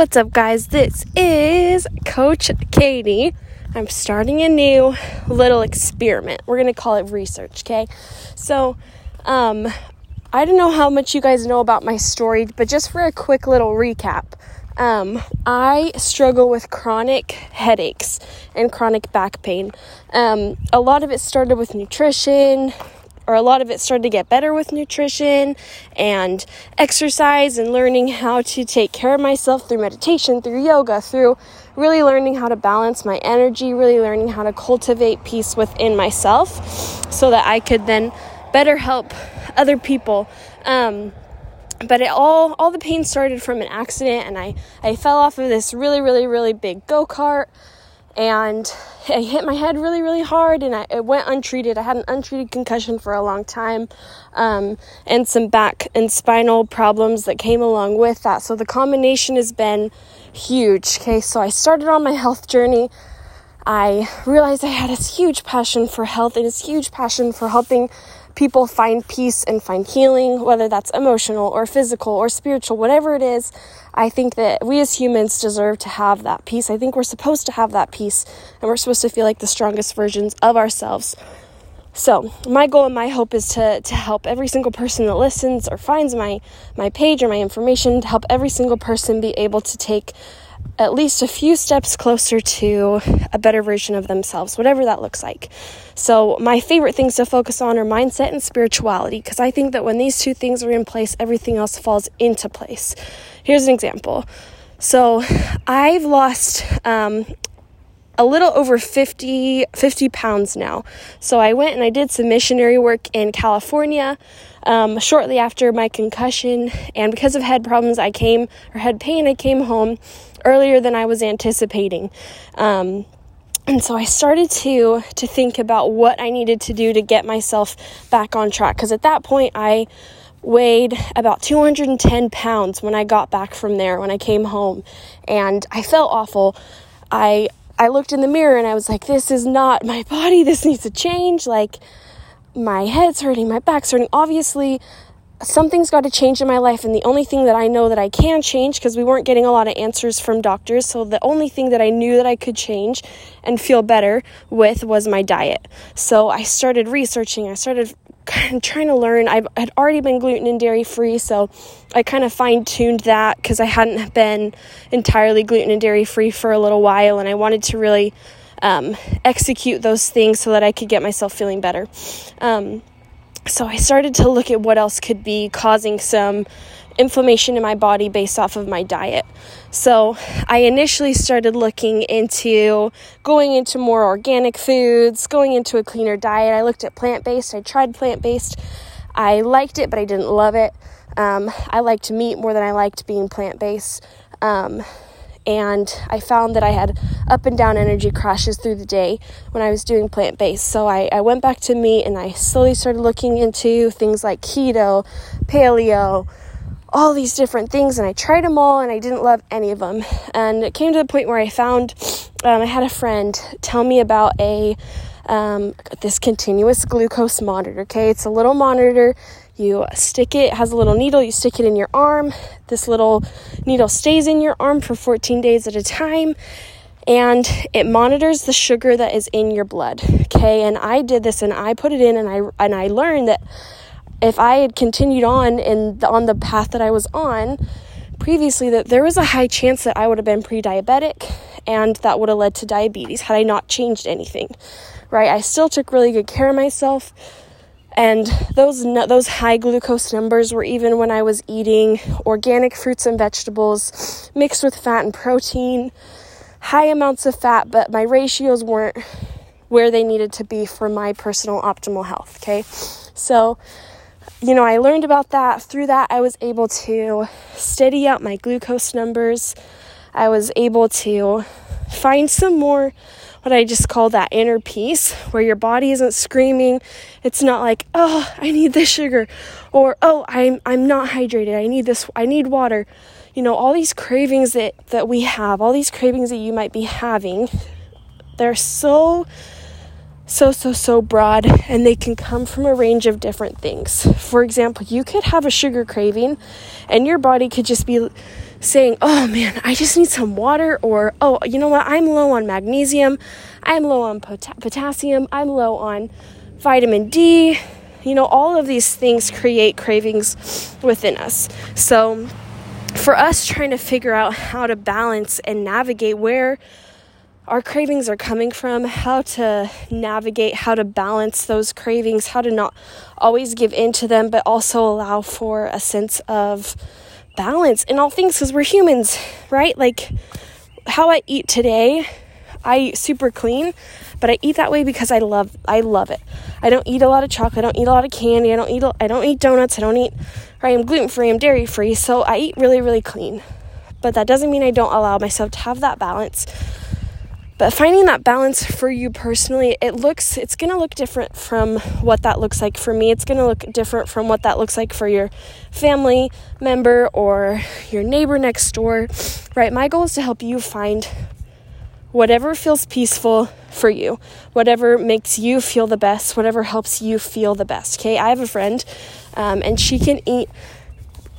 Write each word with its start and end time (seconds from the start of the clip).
What's 0.00 0.16
up, 0.16 0.30
guys? 0.30 0.68
This 0.68 1.04
is 1.14 1.86
Coach 2.06 2.50
Katie. 2.70 3.34
I'm 3.74 3.86
starting 3.86 4.40
a 4.40 4.48
new 4.48 4.94
little 5.28 5.60
experiment. 5.60 6.40
We're 6.46 6.56
going 6.56 6.72
to 6.72 6.80
call 6.80 6.94
it 6.94 7.10
research, 7.10 7.62
okay? 7.64 7.86
So, 8.34 8.78
um, 9.26 9.68
I 10.32 10.46
don't 10.46 10.56
know 10.56 10.70
how 10.70 10.88
much 10.88 11.14
you 11.14 11.20
guys 11.20 11.46
know 11.46 11.60
about 11.60 11.84
my 11.84 11.98
story, 11.98 12.46
but 12.46 12.66
just 12.66 12.90
for 12.90 13.02
a 13.02 13.12
quick 13.12 13.46
little 13.46 13.72
recap, 13.72 14.24
um, 14.78 15.20
I 15.44 15.92
struggle 15.98 16.48
with 16.48 16.70
chronic 16.70 17.32
headaches 17.32 18.20
and 18.54 18.72
chronic 18.72 19.12
back 19.12 19.42
pain. 19.42 19.70
Um, 20.14 20.56
a 20.72 20.80
lot 20.80 21.02
of 21.02 21.10
it 21.10 21.20
started 21.20 21.58
with 21.58 21.74
nutrition, 21.74 22.72
or 23.26 23.34
a 23.34 23.42
lot 23.42 23.60
of 23.62 23.70
it 23.70 23.80
started 23.80 24.02
to 24.02 24.10
get 24.10 24.28
better 24.28 24.52
with 24.52 24.72
nutrition 24.72 25.56
and 25.96 26.44
exercise 26.78 27.58
and 27.58 27.72
learning 27.72 28.08
how 28.08 28.42
to 28.42 28.64
take 28.64 28.92
care 28.92 29.14
of 29.14 29.20
myself 29.20 29.68
through 29.68 29.78
meditation, 29.78 30.42
through 30.42 30.64
yoga, 30.64 31.00
through 31.00 31.36
really 31.76 32.02
learning 32.02 32.34
how 32.34 32.48
to 32.48 32.56
balance 32.56 33.04
my 33.04 33.18
energy, 33.18 33.72
really 33.72 34.00
learning 34.00 34.28
how 34.28 34.42
to 34.42 34.52
cultivate 34.52 35.22
peace 35.24 35.56
within 35.56 35.96
myself 35.96 37.12
so 37.12 37.30
that 37.30 37.46
I 37.46 37.60
could 37.60 37.86
then 37.86 38.12
better 38.52 38.76
help 38.76 39.12
other 39.56 39.76
people. 39.76 40.28
Um, 40.64 41.12
but 41.86 42.00
it 42.00 42.10
all 42.10 42.54
all 42.58 42.70
the 42.70 42.78
pain 42.78 43.04
started 43.04 43.42
from 43.42 43.62
an 43.62 43.68
accident 43.68 44.26
and 44.26 44.38
I, 44.38 44.54
I 44.82 44.96
fell 44.96 45.16
off 45.16 45.38
of 45.38 45.48
this 45.48 45.72
really 45.72 46.00
really 46.00 46.26
really 46.26 46.52
big 46.52 46.86
go-kart 46.86 47.46
and 48.16 48.72
I 49.08 49.22
hit 49.22 49.44
my 49.44 49.54
head 49.54 49.76
really, 49.76 50.02
really 50.02 50.22
hard, 50.22 50.62
and 50.62 50.74
I, 50.74 50.86
it 50.90 51.04
went 51.04 51.28
untreated. 51.28 51.78
I 51.78 51.82
had 51.82 51.96
an 51.96 52.04
untreated 52.08 52.50
concussion 52.50 52.98
for 52.98 53.12
a 53.12 53.22
long 53.22 53.44
time, 53.44 53.88
um, 54.34 54.78
and 55.06 55.26
some 55.26 55.48
back 55.48 55.88
and 55.94 56.10
spinal 56.10 56.66
problems 56.66 57.24
that 57.24 57.38
came 57.38 57.62
along 57.62 57.98
with 57.98 58.22
that. 58.22 58.42
So 58.42 58.56
the 58.56 58.66
combination 58.66 59.36
has 59.36 59.52
been 59.52 59.90
huge. 60.32 60.98
Okay, 61.00 61.20
so 61.20 61.40
I 61.40 61.48
started 61.48 61.88
on 61.88 62.02
my 62.02 62.12
health 62.12 62.46
journey. 62.46 62.90
I 63.66 64.08
realized 64.26 64.64
I 64.64 64.68
had 64.68 64.90
this 64.90 65.16
huge 65.16 65.44
passion 65.44 65.86
for 65.86 66.04
health 66.04 66.36
and 66.36 66.46
this 66.46 66.64
huge 66.64 66.90
passion 66.90 67.32
for 67.32 67.48
helping 67.48 67.90
people 68.34 68.66
find 68.66 69.06
peace 69.06 69.44
and 69.44 69.62
find 69.62 69.86
healing, 69.86 70.40
whether 70.44 70.68
that's 70.68 70.90
emotional 70.90 71.48
or 71.48 71.66
physical 71.66 72.12
or 72.12 72.28
spiritual, 72.28 72.76
whatever 72.76 73.14
it 73.14 73.22
is. 73.22 73.52
I 73.94 74.08
think 74.08 74.36
that 74.36 74.64
we 74.64 74.80
as 74.80 74.94
humans 75.00 75.40
deserve 75.40 75.78
to 75.78 75.88
have 75.88 76.22
that 76.22 76.44
peace. 76.44 76.70
I 76.70 76.78
think 76.78 76.96
we're 76.96 77.02
supposed 77.02 77.46
to 77.46 77.52
have 77.52 77.72
that 77.72 77.90
peace 77.90 78.24
and 78.60 78.68
we're 78.68 78.76
supposed 78.76 79.02
to 79.02 79.08
feel 79.08 79.24
like 79.24 79.40
the 79.40 79.46
strongest 79.46 79.94
versions 79.94 80.34
of 80.42 80.56
ourselves. 80.56 81.16
So, 81.92 82.32
my 82.48 82.68
goal 82.68 82.86
and 82.86 82.94
my 82.94 83.08
hope 83.08 83.34
is 83.34 83.48
to, 83.48 83.80
to 83.80 83.94
help 83.94 84.24
every 84.24 84.46
single 84.46 84.70
person 84.70 85.06
that 85.06 85.16
listens 85.16 85.66
or 85.66 85.76
finds 85.76 86.14
my, 86.14 86.40
my 86.76 86.88
page 86.90 87.20
or 87.22 87.28
my 87.28 87.40
information, 87.40 88.00
to 88.00 88.06
help 88.06 88.24
every 88.30 88.48
single 88.48 88.76
person 88.76 89.20
be 89.20 89.30
able 89.30 89.60
to 89.60 89.76
take 89.76 90.12
at 90.80 90.94
least 90.94 91.20
a 91.20 91.28
few 91.28 91.56
steps 91.56 91.94
closer 91.94 92.40
to 92.40 93.00
a 93.34 93.38
better 93.38 93.62
version 93.62 93.94
of 93.94 94.08
themselves, 94.08 94.56
whatever 94.56 94.86
that 94.86 95.02
looks 95.02 95.22
like. 95.22 95.50
So, 95.94 96.38
my 96.40 96.58
favorite 96.58 96.94
things 96.94 97.16
to 97.16 97.26
focus 97.26 97.60
on 97.60 97.78
are 97.78 97.84
mindset 97.84 98.32
and 98.32 98.42
spirituality 98.42 99.18
because 99.20 99.38
I 99.38 99.50
think 99.50 99.72
that 99.72 99.84
when 99.84 99.98
these 99.98 100.18
two 100.18 100.32
things 100.32 100.62
are 100.64 100.70
in 100.70 100.86
place, 100.86 101.14
everything 101.20 101.58
else 101.58 101.78
falls 101.78 102.08
into 102.18 102.48
place. 102.48 102.94
Here's 103.44 103.64
an 103.64 103.74
example. 103.74 104.24
So, 104.78 105.22
I've 105.66 106.04
lost 106.04 106.64
um, 106.86 107.26
a 108.16 108.24
little 108.24 108.52
over 108.54 108.78
50, 108.78 109.66
50 109.74 110.08
pounds 110.08 110.56
now. 110.56 110.84
So, 111.20 111.38
I 111.40 111.52
went 111.52 111.74
and 111.74 111.82
I 111.82 111.90
did 111.90 112.10
some 112.10 112.30
missionary 112.30 112.78
work 112.78 113.08
in 113.12 113.32
California. 113.32 114.16
Um, 114.64 114.98
shortly 114.98 115.38
after 115.38 115.72
my 115.72 115.88
concussion, 115.88 116.70
and 116.94 117.10
because 117.10 117.34
of 117.34 117.42
head 117.42 117.64
problems, 117.64 117.98
I 117.98 118.10
came 118.10 118.48
or 118.74 118.80
head 118.80 119.00
pain, 119.00 119.26
I 119.26 119.34
came 119.34 119.62
home 119.62 119.98
earlier 120.44 120.80
than 120.80 120.94
I 120.94 121.06
was 121.06 121.22
anticipating. 121.22 122.10
Um, 122.56 123.06
and 123.66 123.82
so 123.82 123.96
I 123.96 124.04
started 124.04 124.50
to 124.50 125.02
to 125.16 125.26
think 125.26 125.58
about 125.58 125.92
what 125.92 126.20
I 126.20 126.30
needed 126.30 126.60
to 126.62 126.72
do 126.72 126.92
to 126.92 127.02
get 127.02 127.24
myself 127.24 127.76
back 128.10 128.34
on 128.34 128.50
track 128.50 128.76
because 128.76 128.90
at 128.90 129.02
that 129.02 129.22
point 129.22 129.52
I 129.54 129.86
weighed 130.42 130.98
about 131.14 131.42
210 131.42 132.30
pounds 132.30 132.82
when 132.82 132.94
I 132.94 133.04
got 133.04 133.30
back 133.30 133.54
from 133.54 133.76
there 133.76 134.00
when 134.00 134.10
I 134.10 134.18
came 134.18 134.44
home 134.44 134.82
and 135.28 135.64
I 135.70 135.82
felt 135.82 136.10
awful. 136.10 136.56
I 137.12 137.48
I 137.78 137.88
looked 137.88 138.12
in 138.12 138.20
the 138.22 138.28
mirror 138.28 138.58
and 138.58 138.66
I 138.66 138.74
was 138.74 138.88
like 138.88 139.06
this 139.06 139.30
is 139.30 139.46
not 139.46 139.84
my 139.84 140.02
body. 140.10 140.42
This 140.42 140.64
needs 140.64 140.82
to 140.82 140.90
change 140.90 141.46
like 141.46 141.76
my 142.54 142.86
head's 142.86 143.20
hurting, 143.20 143.48
my 143.48 143.58
back's 143.58 143.90
hurting. 143.90 144.08
Obviously, 144.12 144.80
something's 145.42 145.90
got 145.90 146.02
to 146.02 146.10
change 146.10 146.42
in 146.42 146.48
my 146.48 146.58
life 146.58 146.84
and 146.84 146.94
the 146.94 147.02
only 147.04 147.24
thing 147.24 147.46
that 147.46 147.56
i 147.56 147.66
know 147.66 147.88
that 147.88 147.98
i 147.98 148.10
can 148.10 148.42
change 148.42 148.78
because 148.78 148.94
we 148.94 149.02
weren't 149.02 149.24
getting 149.24 149.46
a 149.46 149.50
lot 149.50 149.66
of 149.66 149.72
answers 149.78 150.20
from 150.20 150.42
doctors 150.42 150.84
so 150.84 151.02
the 151.02 151.18
only 151.22 151.48
thing 151.48 151.70
that 151.70 151.80
i 151.80 151.88
knew 151.88 152.16
that 152.16 152.26
i 152.26 152.36
could 152.36 152.54
change 152.54 153.02
and 153.42 153.58
feel 153.58 153.80
better 153.80 154.22
with 154.50 154.84
was 154.84 155.08
my 155.08 155.22
diet 155.22 155.66
so 155.94 156.28
i 156.28 156.42
started 156.42 156.88
researching 156.88 157.48
i 157.48 157.54
started 157.54 157.94
trying 158.62 158.86
to 158.86 158.94
learn 158.94 159.28
i 159.28 159.40
had 159.56 159.70
already 159.78 160.02
been 160.02 160.18
gluten 160.18 160.46
and 160.46 160.60
dairy 160.60 160.84
free 160.84 161.16
so 161.16 161.48
i 161.94 162.02
kind 162.02 162.22
of 162.22 162.30
fine-tuned 162.30 163.00
that 163.00 163.36
because 163.38 163.60
i 163.60 163.64
hadn't 163.64 164.12
been 164.12 164.52
entirely 164.92 165.42
gluten 165.42 165.70
and 165.70 165.80
dairy 165.80 166.04
free 166.04 166.30
for 166.30 166.52
a 166.52 166.58
little 166.58 166.82
while 166.82 167.18
and 167.18 167.30
i 167.30 167.34
wanted 167.34 167.62
to 167.62 167.78
really 167.78 168.12
um, 168.62 168.96
execute 169.24 169.82
those 169.82 170.10
things 170.10 170.40
so 170.40 170.50
that 170.52 170.62
i 170.62 170.72
could 170.72 170.88
get 170.88 171.02
myself 171.02 171.32
feeling 171.32 171.60
better 171.60 171.88
um, 172.40 172.82
so 173.46 173.66
I 173.66 173.76
started 173.76 174.14
to 174.16 174.28
look 174.28 174.50
at 174.50 174.60
what 174.60 174.78
else 174.78 175.00
could 175.00 175.24
be 175.24 175.48
causing 175.48 175.98
some 175.98 176.46
inflammation 176.98 177.56
in 177.56 177.62
my 177.62 177.74
body 177.74 178.08
based 178.08 178.38
off 178.38 178.56
of 178.56 178.68
my 178.68 178.82
diet. 178.82 179.24
So 179.70 180.16
I 180.46 180.58
initially 180.58 181.14
started 181.14 181.56
looking 181.56 182.02
into 182.02 182.92
going 183.22 183.54
into 183.54 183.78
more 183.78 184.04
organic 184.04 184.58
foods, 184.58 185.26
going 185.26 185.52
into 185.52 185.78
a 185.78 185.84
cleaner 185.84 186.16
diet. 186.16 186.52
I 186.52 186.62
looked 186.62 186.84
at 186.84 186.94
plant 186.94 187.24
based, 187.24 187.54
I 187.54 187.62
tried 187.62 187.94
plant 187.94 188.22
based. 188.22 188.58
I 189.14 189.40
liked 189.40 189.78
it, 189.78 189.90
but 189.90 189.98
I 189.98 190.04
didn't 190.04 190.28
love 190.28 190.54
it. 190.54 190.72
Um, 191.16 191.50
I 191.70 191.80
liked 191.80 192.10
meat 192.10 192.38
more 192.38 192.52
than 192.52 192.62
I 192.62 192.72
liked 192.72 193.06
being 193.06 193.28
plant 193.28 193.58
based. 193.58 194.06
Um, 194.42 194.82
and 195.46 195.92
I 196.08 196.20
found 196.20 196.54
that 196.56 196.62
I 196.62 196.70
had 196.70 196.98
up 197.28 197.46
and 197.46 197.56
down 197.56 197.76
energy 197.76 198.10
crashes 198.10 198.56
through 198.56 198.76
the 198.76 198.86
day 198.86 199.18
when 199.50 199.62
I 199.62 199.70
was 199.70 199.84
doing 199.84 200.08
plant 200.08 200.38
based. 200.38 200.66
So 200.68 200.86
I, 200.86 201.08
I 201.12 201.20
went 201.20 201.42
back 201.42 201.60
to 201.60 201.74
meat 201.74 202.04
and 202.04 202.18
I 202.18 202.30
slowly 202.32 202.74
started 202.74 203.00
looking 203.00 203.38
into 203.38 203.90
things 203.90 204.22
like 204.22 204.40
keto, 204.40 205.06
paleo, 205.46 206.28
all 206.92 207.14
these 207.14 207.34
different 207.34 207.70
things, 207.70 207.98
and 207.98 208.06
I 208.06 208.12
tried 208.12 208.44
them 208.44 208.58
all 208.58 208.80
and 208.80 208.90
I 208.90 208.98
didn't 208.98 209.22
love 209.22 209.42
any 209.50 209.70
of 209.70 209.78
them. 209.78 210.02
And 210.34 210.64
it 210.64 210.74
came 210.74 210.92
to 210.92 210.98
the 210.98 211.04
point 211.04 211.28
where 211.28 211.38
I 211.38 211.48
found 211.48 211.94
um, 212.42 212.62
I 212.62 212.66
had 212.66 212.82
a 212.82 212.88
friend 212.88 213.38
tell 213.60 213.84
me 213.84 214.00
about 214.00 214.32
a 214.40 214.76
um, 215.26 215.74
this 216.00 216.18
continuous 216.18 216.84
glucose 216.84 217.40
monitor. 217.40 217.80
Okay, 217.82 218.10
it's 218.10 218.24
a 218.24 218.30
little 218.30 218.54
monitor 218.54 219.14
you 219.60 219.86
stick 219.94 220.34
it, 220.34 220.46
it 220.46 220.54
has 220.54 220.72
a 220.72 220.76
little 220.76 220.94
needle, 220.94 221.22
you 221.22 221.32
stick 221.32 221.60
it 221.60 221.66
in 221.66 221.76
your 221.76 221.90
arm. 221.94 222.32
This 222.68 222.88
little 222.88 223.22
needle 223.66 223.88
stays 223.88 224.26
in 224.26 224.40
your 224.40 224.56
arm 224.58 224.80
for 224.80 224.94
14 224.94 225.40
days 225.40 225.66
at 225.66 225.76
a 225.76 225.82
time 225.82 226.34
and 227.06 227.48
it 227.72 227.86
monitors 227.86 228.42
the 228.42 228.52
sugar 228.52 228.96
that 228.96 229.14
is 229.14 229.28
in 229.32 229.50
your 229.50 229.64
blood. 229.64 230.02
Okay? 230.22 230.62
And 230.62 230.78
I 230.78 231.02
did 231.02 231.22
this 231.22 231.42
and 231.42 231.52
I 231.52 231.74
put 231.74 231.92
it 231.92 232.00
in 232.00 232.16
and 232.16 232.28
I 232.28 232.40
and 232.58 232.74
I 232.74 232.88
learned 232.88 233.28
that 233.28 233.42
if 234.22 234.38
I 234.38 234.56
had 234.56 234.76
continued 234.76 235.24
on 235.24 235.58
in 235.58 235.98
the, 235.98 236.08
on 236.08 236.26
the 236.26 236.34
path 236.34 236.70
that 236.72 236.82
I 236.82 236.90
was 236.90 237.06
on 237.12 237.58
previously 238.18 238.68
that 238.70 238.88
there 238.88 239.02
was 239.02 239.16
a 239.16 239.24
high 239.24 239.46
chance 239.46 239.84
that 239.84 239.96
I 239.96 240.06
would 240.06 240.18
have 240.18 240.26
been 240.26 240.42
pre-diabetic 240.42 241.32
and 241.66 241.96
that 241.96 242.20
would 242.20 242.28
have 242.28 242.36
led 242.36 242.54
to 242.56 242.66
diabetes 242.66 243.22
had 243.22 243.36
I 243.36 243.42
not 243.42 243.66
changed 243.66 244.06
anything. 244.06 244.54
Right? 245.10 245.28
I 245.28 245.40
still 245.40 245.68
took 245.68 245.92
really 245.92 246.12
good 246.12 246.26
care 246.26 246.50
of 246.50 246.56
myself 246.56 247.12
and 248.00 248.26
those 248.54 248.82
those 248.82 249.28
high 249.28 249.58
glucose 249.58 250.10
numbers 250.10 250.54
were 250.54 250.64
even 250.64 250.96
when 250.96 251.10
I 251.10 251.22
was 251.22 251.42
eating 251.46 252.00
organic 252.24 252.74
fruits 252.74 253.04
and 253.04 253.18
vegetables 253.18 254.32
mixed 254.34 254.62
with 254.62 254.74
fat 254.74 255.04
and 255.04 255.12
protein, 255.12 255.92
high 256.60 256.86
amounts 256.86 257.26
of 257.26 257.34
fat, 257.38 257.70
but 257.70 257.92
my 257.92 258.00
ratios 258.00 258.64
weren't 258.64 258.96
where 259.68 259.90
they 259.90 260.02
needed 260.02 260.32
to 260.32 260.44
be 260.44 260.64
for 260.64 260.88
my 260.88 261.12
personal 261.12 261.60
optimal 261.60 262.06
health, 262.06 262.38
okay? 262.42 262.62
So, 263.14 263.58
you 264.40 264.54
know, 264.54 264.64
I 264.64 264.78
learned 264.78 265.04
about 265.04 265.28
that. 265.28 265.60
Through 265.60 265.88
that, 265.88 266.06
I 266.08 266.22
was 266.22 266.38
able 266.40 266.68
to 266.68 267.28
steady 267.52 268.08
out 268.08 268.22
my 268.22 268.36
glucose 268.36 268.94
numbers. 268.94 269.54
I 270.14 270.30
was 270.30 270.50
able 270.56 270.88
to 270.88 271.44
find 271.90 272.30
some 272.30 272.58
more 272.58 272.94
what 273.42 273.52
I 273.52 273.64
just 273.64 273.88
call 273.88 274.10
that 274.10 274.28
inner 274.30 274.60
peace 274.60 275.12
where 275.30 275.42
your 275.42 275.56
body 275.56 275.92
isn't 275.92 276.12
screaming. 276.12 276.80
It's 277.22 277.42
not 277.42 277.60
like, 277.60 277.86
"Oh, 277.94 278.32
I 278.38 278.50
need 278.50 278.72
this 278.72 278.88
sugar," 278.88 279.26
or 279.72 279.96
"Oh, 280.02 280.24
I'm 280.28 280.60
I'm 280.66 280.86
not 280.86 281.10
hydrated. 281.10 281.56
I 281.56 281.66
need 281.66 281.86
this 281.86 282.08
I 282.14 282.26
need 282.26 282.48
water." 282.48 282.86
You 283.34 283.42
know, 283.42 283.54
all 283.54 283.72
these 283.72 283.92
cravings 283.92 284.52
that 284.52 284.74
that 284.88 285.08
we 285.08 285.22
have, 285.22 285.60
all 285.60 285.72
these 285.72 285.90
cravings 285.90 286.30
that 286.30 286.36
you 286.36 286.52
might 286.52 286.72
be 286.72 286.82
having, 286.82 287.48
they're 288.36 288.54
so 288.54 289.26
so, 290.30 290.52
so, 290.52 290.72
so 290.72 291.02
broad, 291.02 291.44
and 291.68 291.84
they 291.84 291.96
can 291.96 292.14
come 292.14 292.46
from 292.46 292.64
a 292.64 292.72
range 292.72 293.08
of 293.08 293.18
different 293.18 293.58
things. 293.58 294.06
For 294.16 294.44
example, 294.44 294.86
you 294.88 295.02
could 295.02 295.24
have 295.24 295.44
a 295.44 295.50
sugar 295.50 295.84
craving, 295.84 296.38
and 296.88 297.04
your 297.04 297.18
body 297.18 297.48
could 297.48 297.64
just 297.64 297.84
be 297.84 298.08
saying, 298.60 298.96
Oh 299.02 299.26
man, 299.26 299.60
I 299.64 299.74
just 299.74 299.96
need 299.96 300.08
some 300.08 300.36
water, 300.36 300.78
or 300.82 301.14
Oh, 301.20 301.38
you 301.44 301.58
know 301.58 301.68
what, 301.68 301.86
I'm 301.86 302.06
low 302.06 302.32
on 302.32 302.46
magnesium, 302.46 303.18
I'm 303.62 303.82
low 303.82 304.02
on 304.02 304.20
pot- 304.20 304.60
potassium, 304.60 305.26
I'm 305.32 305.48
low 305.48 305.76
on 305.76 306.10
vitamin 306.58 307.08
D. 307.08 307.58
You 308.02 308.14
know, 308.14 308.24
all 308.24 308.58
of 308.58 308.66
these 308.66 308.94
things 308.96 309.30
create 309.30 309.76
cravings 309.76 310.74
within 310.82 311.18
us. 311.18 311.48
So, 311.74 312.28
for 312.94 313.16
us 313.16 313.46
trying 313.46 313.70
to 313.70 313.76
figure 313.78 314.14
out 314.14 314.34
how 314.34 314.66
to 314.66 314.74
balance 314.74 315.38
and 315.40 315.64
navigate 315.64 316.16
where 316.18 316.58
our 317.46 317.60
cravings 317.60 318.08
are 318.08 318.16
coming 318.16 318.50
from, 318.50 318.84
how 318.84 319.22
to 319.22 319.70
navigate, 319.90 320.54
how 320.54 320.74
to 320.74 320.84
balance 320.84 321.44
those 321.44 321.72
cravings, 321.72 322.28
how 322.28 322.40
to 322.40 322.50
not 322.50 322.74
always 323.18 323.54
give 323.54 323.72
in 323.72 323.92
to 323.92 324.08
them, 324.08 324.30
but 324.30 324.42
also 324.46 324.82
allow 324.82 325.20
for 325.20 325.66
a 325.66 325.80
sense 325.80 326.20
of 326.28 326.76
balance 327.36 327.84
in 327.84 327.98
all 327.98 328.10
things 328.10 328.34
because 328.34 328.52
we're 328.52 328.62
humans, 328.62 329.18
right? 329.50 329.76
Like 329.76 330.10
how 330.86 331.10
I 331.10 331.22
eat 331.26 331.48
today, 331.48 332.06
I 332.64 332.78
eat 332.78 332.98
super 332.98 333.30
clean, 333.30 333.72
but 334.20 334.30
I 334.30 334.38
eat 334.42 334.56
that 334.56 334.70
way 334.70 334.84
because 334.84 335.10
I 335.10 335.18
love 335.18 335.56
I 335.66 335.80
love 335.80 336.10
it. 336.10 336.20
I 336.62 336.70
don't 336.70 336.86
eat 336.86 337.02
a 337.02 337.08
lot 337.08 337.24
of 337.24 337.30
chocolate, 337.30 337.58
I 337.58 337.72
don't 337.72 337.78
eat 337.78 337.88
a 337.88 337.92
lot 337.92 338.04
of 338.04 338.10
candy, 338.10 338.52
I 338.52 338.56
don't 338.56 338.70
eat 338.70 338.84
I 339.00 339.06
don't 339.06 339.24
eat 339.24 339.38
donuts, 339.38 339.78
I 339.78 339.80
don't 339.80 339.96
eat 339.96 340.12
right, 340.62 340.78
I'm 340.78 340.84
gluten 340.84 341.08
free, 341.08 341.30
I'm 341.30 341.38
dairy 341.38 341.66
free, 341.66 341.94
so 341.94 342.22
I 342.22 342.36
eat 342.38 342.54
really 342.56 342.80
really 342.80 343.02
clean. 343.02 343.42
But 344.02 344.14
that 344.14 344.26
doesn't 344.26 344.50
mean 344.50 344.62
I 344.62 344.70
don't 344.70 344.92
allow 344.92 345.18
myself 345.18 345.50
to 345.52 345.58
have 345.60 345.80
that 345.80 345.98
balance 345.98 346.46
but 347.60 347.74
finding 347.74 348.06
that 348.06 348.24
balance 348.24 348.64
for 348.64 348.88
you 348.90 349.10
personally, 349.10 349.76
it 349.82 349.94
looks, 349.94 350.38
it's 350.38 350.56
going 350.56 350.70
to 350.70 350.78
look 350.78 350.94
different 350.94 351.36
from 351.36 351.78
what 352.00 352.22
that 352.22 352.40
looks 352.40 352.62
like 352.62 352.78
for 352.78 352.94
me. 352.94 353.10
It's 353.10 353.26
going 353.26 353.36
to 353.36 353.46
look 353.46 353.70
different 353.70 354.08
from 354.08 354.28
what 354.28 354.44
that 354.44 354.56
looks 354.56 354.78
like 354.78 354.94
for 354.94 355.06
your 355.06 355.28
family 355.70 356.30
member 356.58 357.10
or 357.12 357.60
your 357.90 358.02
neighbor 358.02 358.38
next 358.38 358.72
door, 358.72 359.08
right? 359.54 359.74
My 359.74 359.88
goal 359.88 360.04
is 360.04 360.14
to 360.14 360.22
help 360.22 360.42
you 360.42 360.58
find 360.58 361.06
whatever 362.12 362.54
feels 362.54 362.86
peaceful 362.86 363.50
for 363.70 363.90
you, 363.90 364.18
whatever 364.54 364.96
makes 364.96 365.38
you 365.38 365.60
feel 365.60 365.86
the 365.86 365.98
best, 365.98 366.38
whatever 366.38 366.62
helps 366.62 367.02
you 367.02 367.18
feel 367.18 367.54
the 367.54 367.66
best. 367.66 368.00
Okay, 368.00 368.16
I 368.16 368.30
have 368.30 368.40
a 368.40 368.46
friend 368.46 368.82
um, 369.34 369.60
and 369.62 369.78
she 369.78 369.98
can 369.98 370.26
eat 370.26 370.48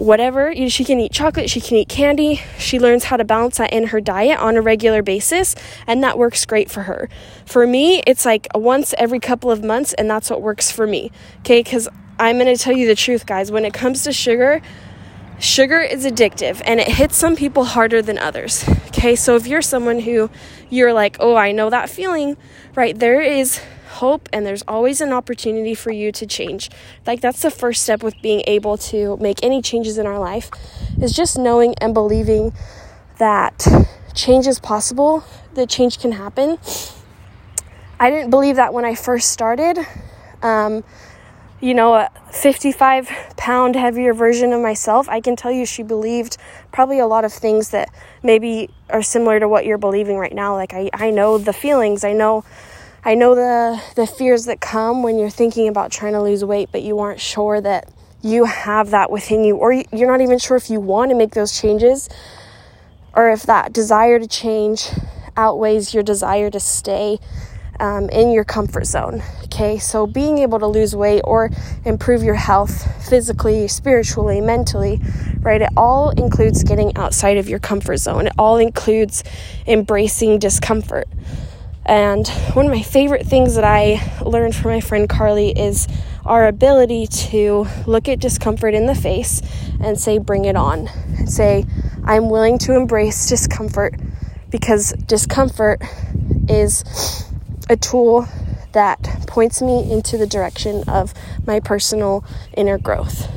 whatever. 0.02 0.54
She 0.70 0.84
can 0.84 1.00
eat 1.00 1.12
chocolate, 1.12 1.50
she 1.50 1.62
can 1.62 1.78
eat 1.78 1.88
candy. 1.88 2.42
She 2.58 2.80
learns 2.80 3.06
how 3.06 3.18
to 3.18 3.24
balance 3.24 3.58
that 3.58 3.72
in 3.72 3.88
her 3.88 4.02
diet 4.02 4.40
on 4.40 4.58
a 4.58 4.62
regular 4.62 5.04
basis, 5.04 5.56
and 5.86 6.04
that 6.04 6.18
works 6.18 6.44
great 6.46 6.72
for 6.72 6.84
her. 6.84 7.08
For 7.46 7.68
me, 7.68 8.02
it's 8.08 8.26
like 8.26 8.48
once 8.56 8.96
every 8.98 9.20
couple 9.20 9.52
of 9.52 9.64
months, 9.64 9.94
and 9.94 10.10
that's 10.10 10.30
what 10.30 10.42
works 10.42 10.72
for 10.72 10.88
me. 10.88 11.12
Okay, 11.40 11.62
because 11.62 11.88
I'm 12.20 12.40
gonna 12.40 12.58
tell 12.58 12.74
you 12.76 12.88
the 12.88 12.96
truth, 12.96 13.26
guys. 13.28 13.52
When 13.52 13.64
it 13.64 13.74
comes 13.74 14.04
to 14.04 14.12
sugar, 14.12 14.62
sugar 15.40 15.80
is 15.80 16.06
addictive 16.06 16.62
and 16.66 16.80
it 16.80 16.88
hits 16.88 17.16
some 17.16 17.36
people 17.36 17.64
harder 17.64 18.02
than 18.02 18.18
others. 18.18 18.68
Okay, 18.88 19.16
so 19.16 19.36
if 19.36 19.46
you're 19.46 19.62
someone 19.62 20.00
who 20.00 20.30
you're 20.70 20.94
like, 20.94 21.18
oh, 21.20 21.36
I 21.36 21.52
know 21.52 21.70
that 21.70 21.90
feeling, 21.90 22.38
right? 22.76 22.98
There 22.98 23.22
is 23.22 23.62
hope 23.92 24.30
and 24.34 24.46
there's 24.46 24.64
always 24.68 25.02
an 25.02 25.12
opportunity 25.12 25.76
for 25.76 25.92
you 25.92 26.12
to 26.14 26.26
change. 26.26 26.70
Like 27.06 27.22
that's 27.22 27.42
the 27.42 27.52
first 27.52 27.84
step 27.84 28.04
with 28.04 28.16
being 28.22 28.44
able 28.48 28.78
to 28.78 29.18
make 29.18 29.44
any 29.44 29.62
changes 29.62 29.98
in 29.98 30.06
our 30.06 30.20
life 30.20 30.50
is 31.02 31.14
just 31.14 31.38
knowing 31.38 31.76
and 31.80 31.94
believing 31.94 32.54
that 33.20 33.68
change 34.14 34.48
is 34.48 34.60
possible, 34.60 35.24
that 35.54 35.70
change 35.70 36.00
can 36.00 36.14
happen. 36.14 36.58
I 38.00 38.10
didn't 38.10 38.32
believe 38.32 38.56
that 38.56 38.74
when 38.74 38.86
I 38.86 38.96
first 38.96 39.32
started. 39.32 39.78
Um, 40.42 40.84
you 41.62 41.76
know, 41.76 41.94
a 41.94 42.10
55 42.32 43.08
pound 43.38 43.76
heavier 43.76 44.14
version 44.16 44.52
of 44.52 44.62
myself, 44.62 45.08
I 45.08 45.22
can 45.22 45.36
tell 45.36 45.52
you 45.52 45.66
she 45.66 45.84
believed 45.84 46.38
probably 46.72 46.98
a 46.98 47.06
lot 47.06 47.24
of 47.24 47.32
things 47.32 47.70
that 47.70 47.90
maybe 48.24 48.72
are 48.90 49.04
similar 49.04 49.40
to 49.40 49.48
what 49.48 49.66
you're 49.66 49.78
believing 49.78 50.18
right 50.18 50.34
now. 50.34 50.56
Like, 50.56 50.74
I, 50.74 50.90
I 50.94 51.12
know 51.12 51.38
the 51.38 51.54
feelings, 51.54 52.04
I 52.04 52.14
know 52.14 52.44
I 53.04 53.16
know 53.16 53.34
the 53.34 53.82
the 53.96 54.06
fears 54.06 54.46
that 54.46 54.62
come 54.62 55.02
when 55.02 55.18
you're 55.18 55.32
thinking 55.32 55.68
about 55.68 55.92
trying 55.92 56.14
to 56.14 56.22
lose 56.22 56.46
weight, 56.46 56.70
but 56.72 56.84
you 56.84 57.00
aren't 57.00 57.20
sure 57.20 57.60
that 57.60 57.90
you 58.22 58.46
have 58.46 58.92
that 58.92 59.10
within 59.10 59.44
you, 59.44 59.56
or 59.56 59.74
you're 59.74 60.08
not 60.08 60.22
even 60.22 60.38
sure 60.38 60.56
if 60.56 60.70
you 60.70 60.80
want 60.80 61.10
to 61.10 61.16
make 61.16 61.34
those 61.34 61.60
changes, 61.60 62.10
or 63.16 63.32
if 63.32 63.42
that 63.44 63.74
desire 63.74 64.20
to 64.20 64.28
change 64.28 64.88
outweighs 65.36 65.96
your 65.96 66.04
desire 66.04 66.52
to 66.52 66.60
stay 66.60 67.18
um, 67.80 68.08
in 68.10 68.30
your 68.30 68.44
comfort 68.44 68.86
zone. 68.86 69.24
Okay, 69.46 69.80
so 69.80 70.06
being 70.06 70.38
able 70.38 70.60
to 70.60 70.68
lose 70.68 70.96
weight 70.96 71.22
or 71.24 71.50
improve 71.86 72.22
your 72.22 72.36
health 72.36 73.10
physically, 73.10 73.68
spiritually, 73.68 74.42
mentally, 74.42 75.02
right? 75.40 75.64
It 75.64 75.70
all 75.76 76.12
includes 76.12 76.64
getting 76.64 76.96
outside 76.96 77.38
of 77.38 77.50
your 77.50 77.58
comfort 77.58 77.98
zone, 77.98 78.28
it 78.28 78.34
all 78.38 78.58
includes 78.58 79.24
embracing 79.66 80.38
discomfort. 80.38 81.08
And 81.86 82.28
one 82.54 82.66
of 82.66 82.72
my 82.72 82.84
favorite 82.84 83.26
things 83.26 83.56
that 83.56 83.64
I 83.64 84.22
learned 84.24 84.56
from 84.56 84.72
my 84.72 84.82
friend 84.82 85.10
Carly 85.10 85.50
is 85.50 85.88
our 86.26 86.48
ability 86.48 87.08
to 87.08 87.68
look 87.88 88.08
at 88.08 88.20
discomfort 88.20 88.74
in 88.74 88.86
the 88.86 88.96
face 88.96 89.42
and 89.82 90.00
say, 90.00 90.20
bring 90.20 90.46
it 90.46 90.56
on. 90.56 90.88
And 91.18 91.30
say, 91.30 91.66
I'm 92.04 92.30
willing 92.30 92.58
to 92.60 92.76
embrace 92.76 93.28
discomfort 93.28 93.96
because 94.50 94.94
discomfort 95.08 95.82
is 96.48 96.84
a 97.70 97.76
tool 97.76 98.28
that 98.74 99.02
points 99.28 99.62
me 99.62 99.92
into 99.92 100.18
the 100.18 100.28
direction 100.28 100.84
of 100.88 101.14
my 101.46 101.60
personal 101.60 102.24
inner 102.56 102.78
growth. 102.78 103.30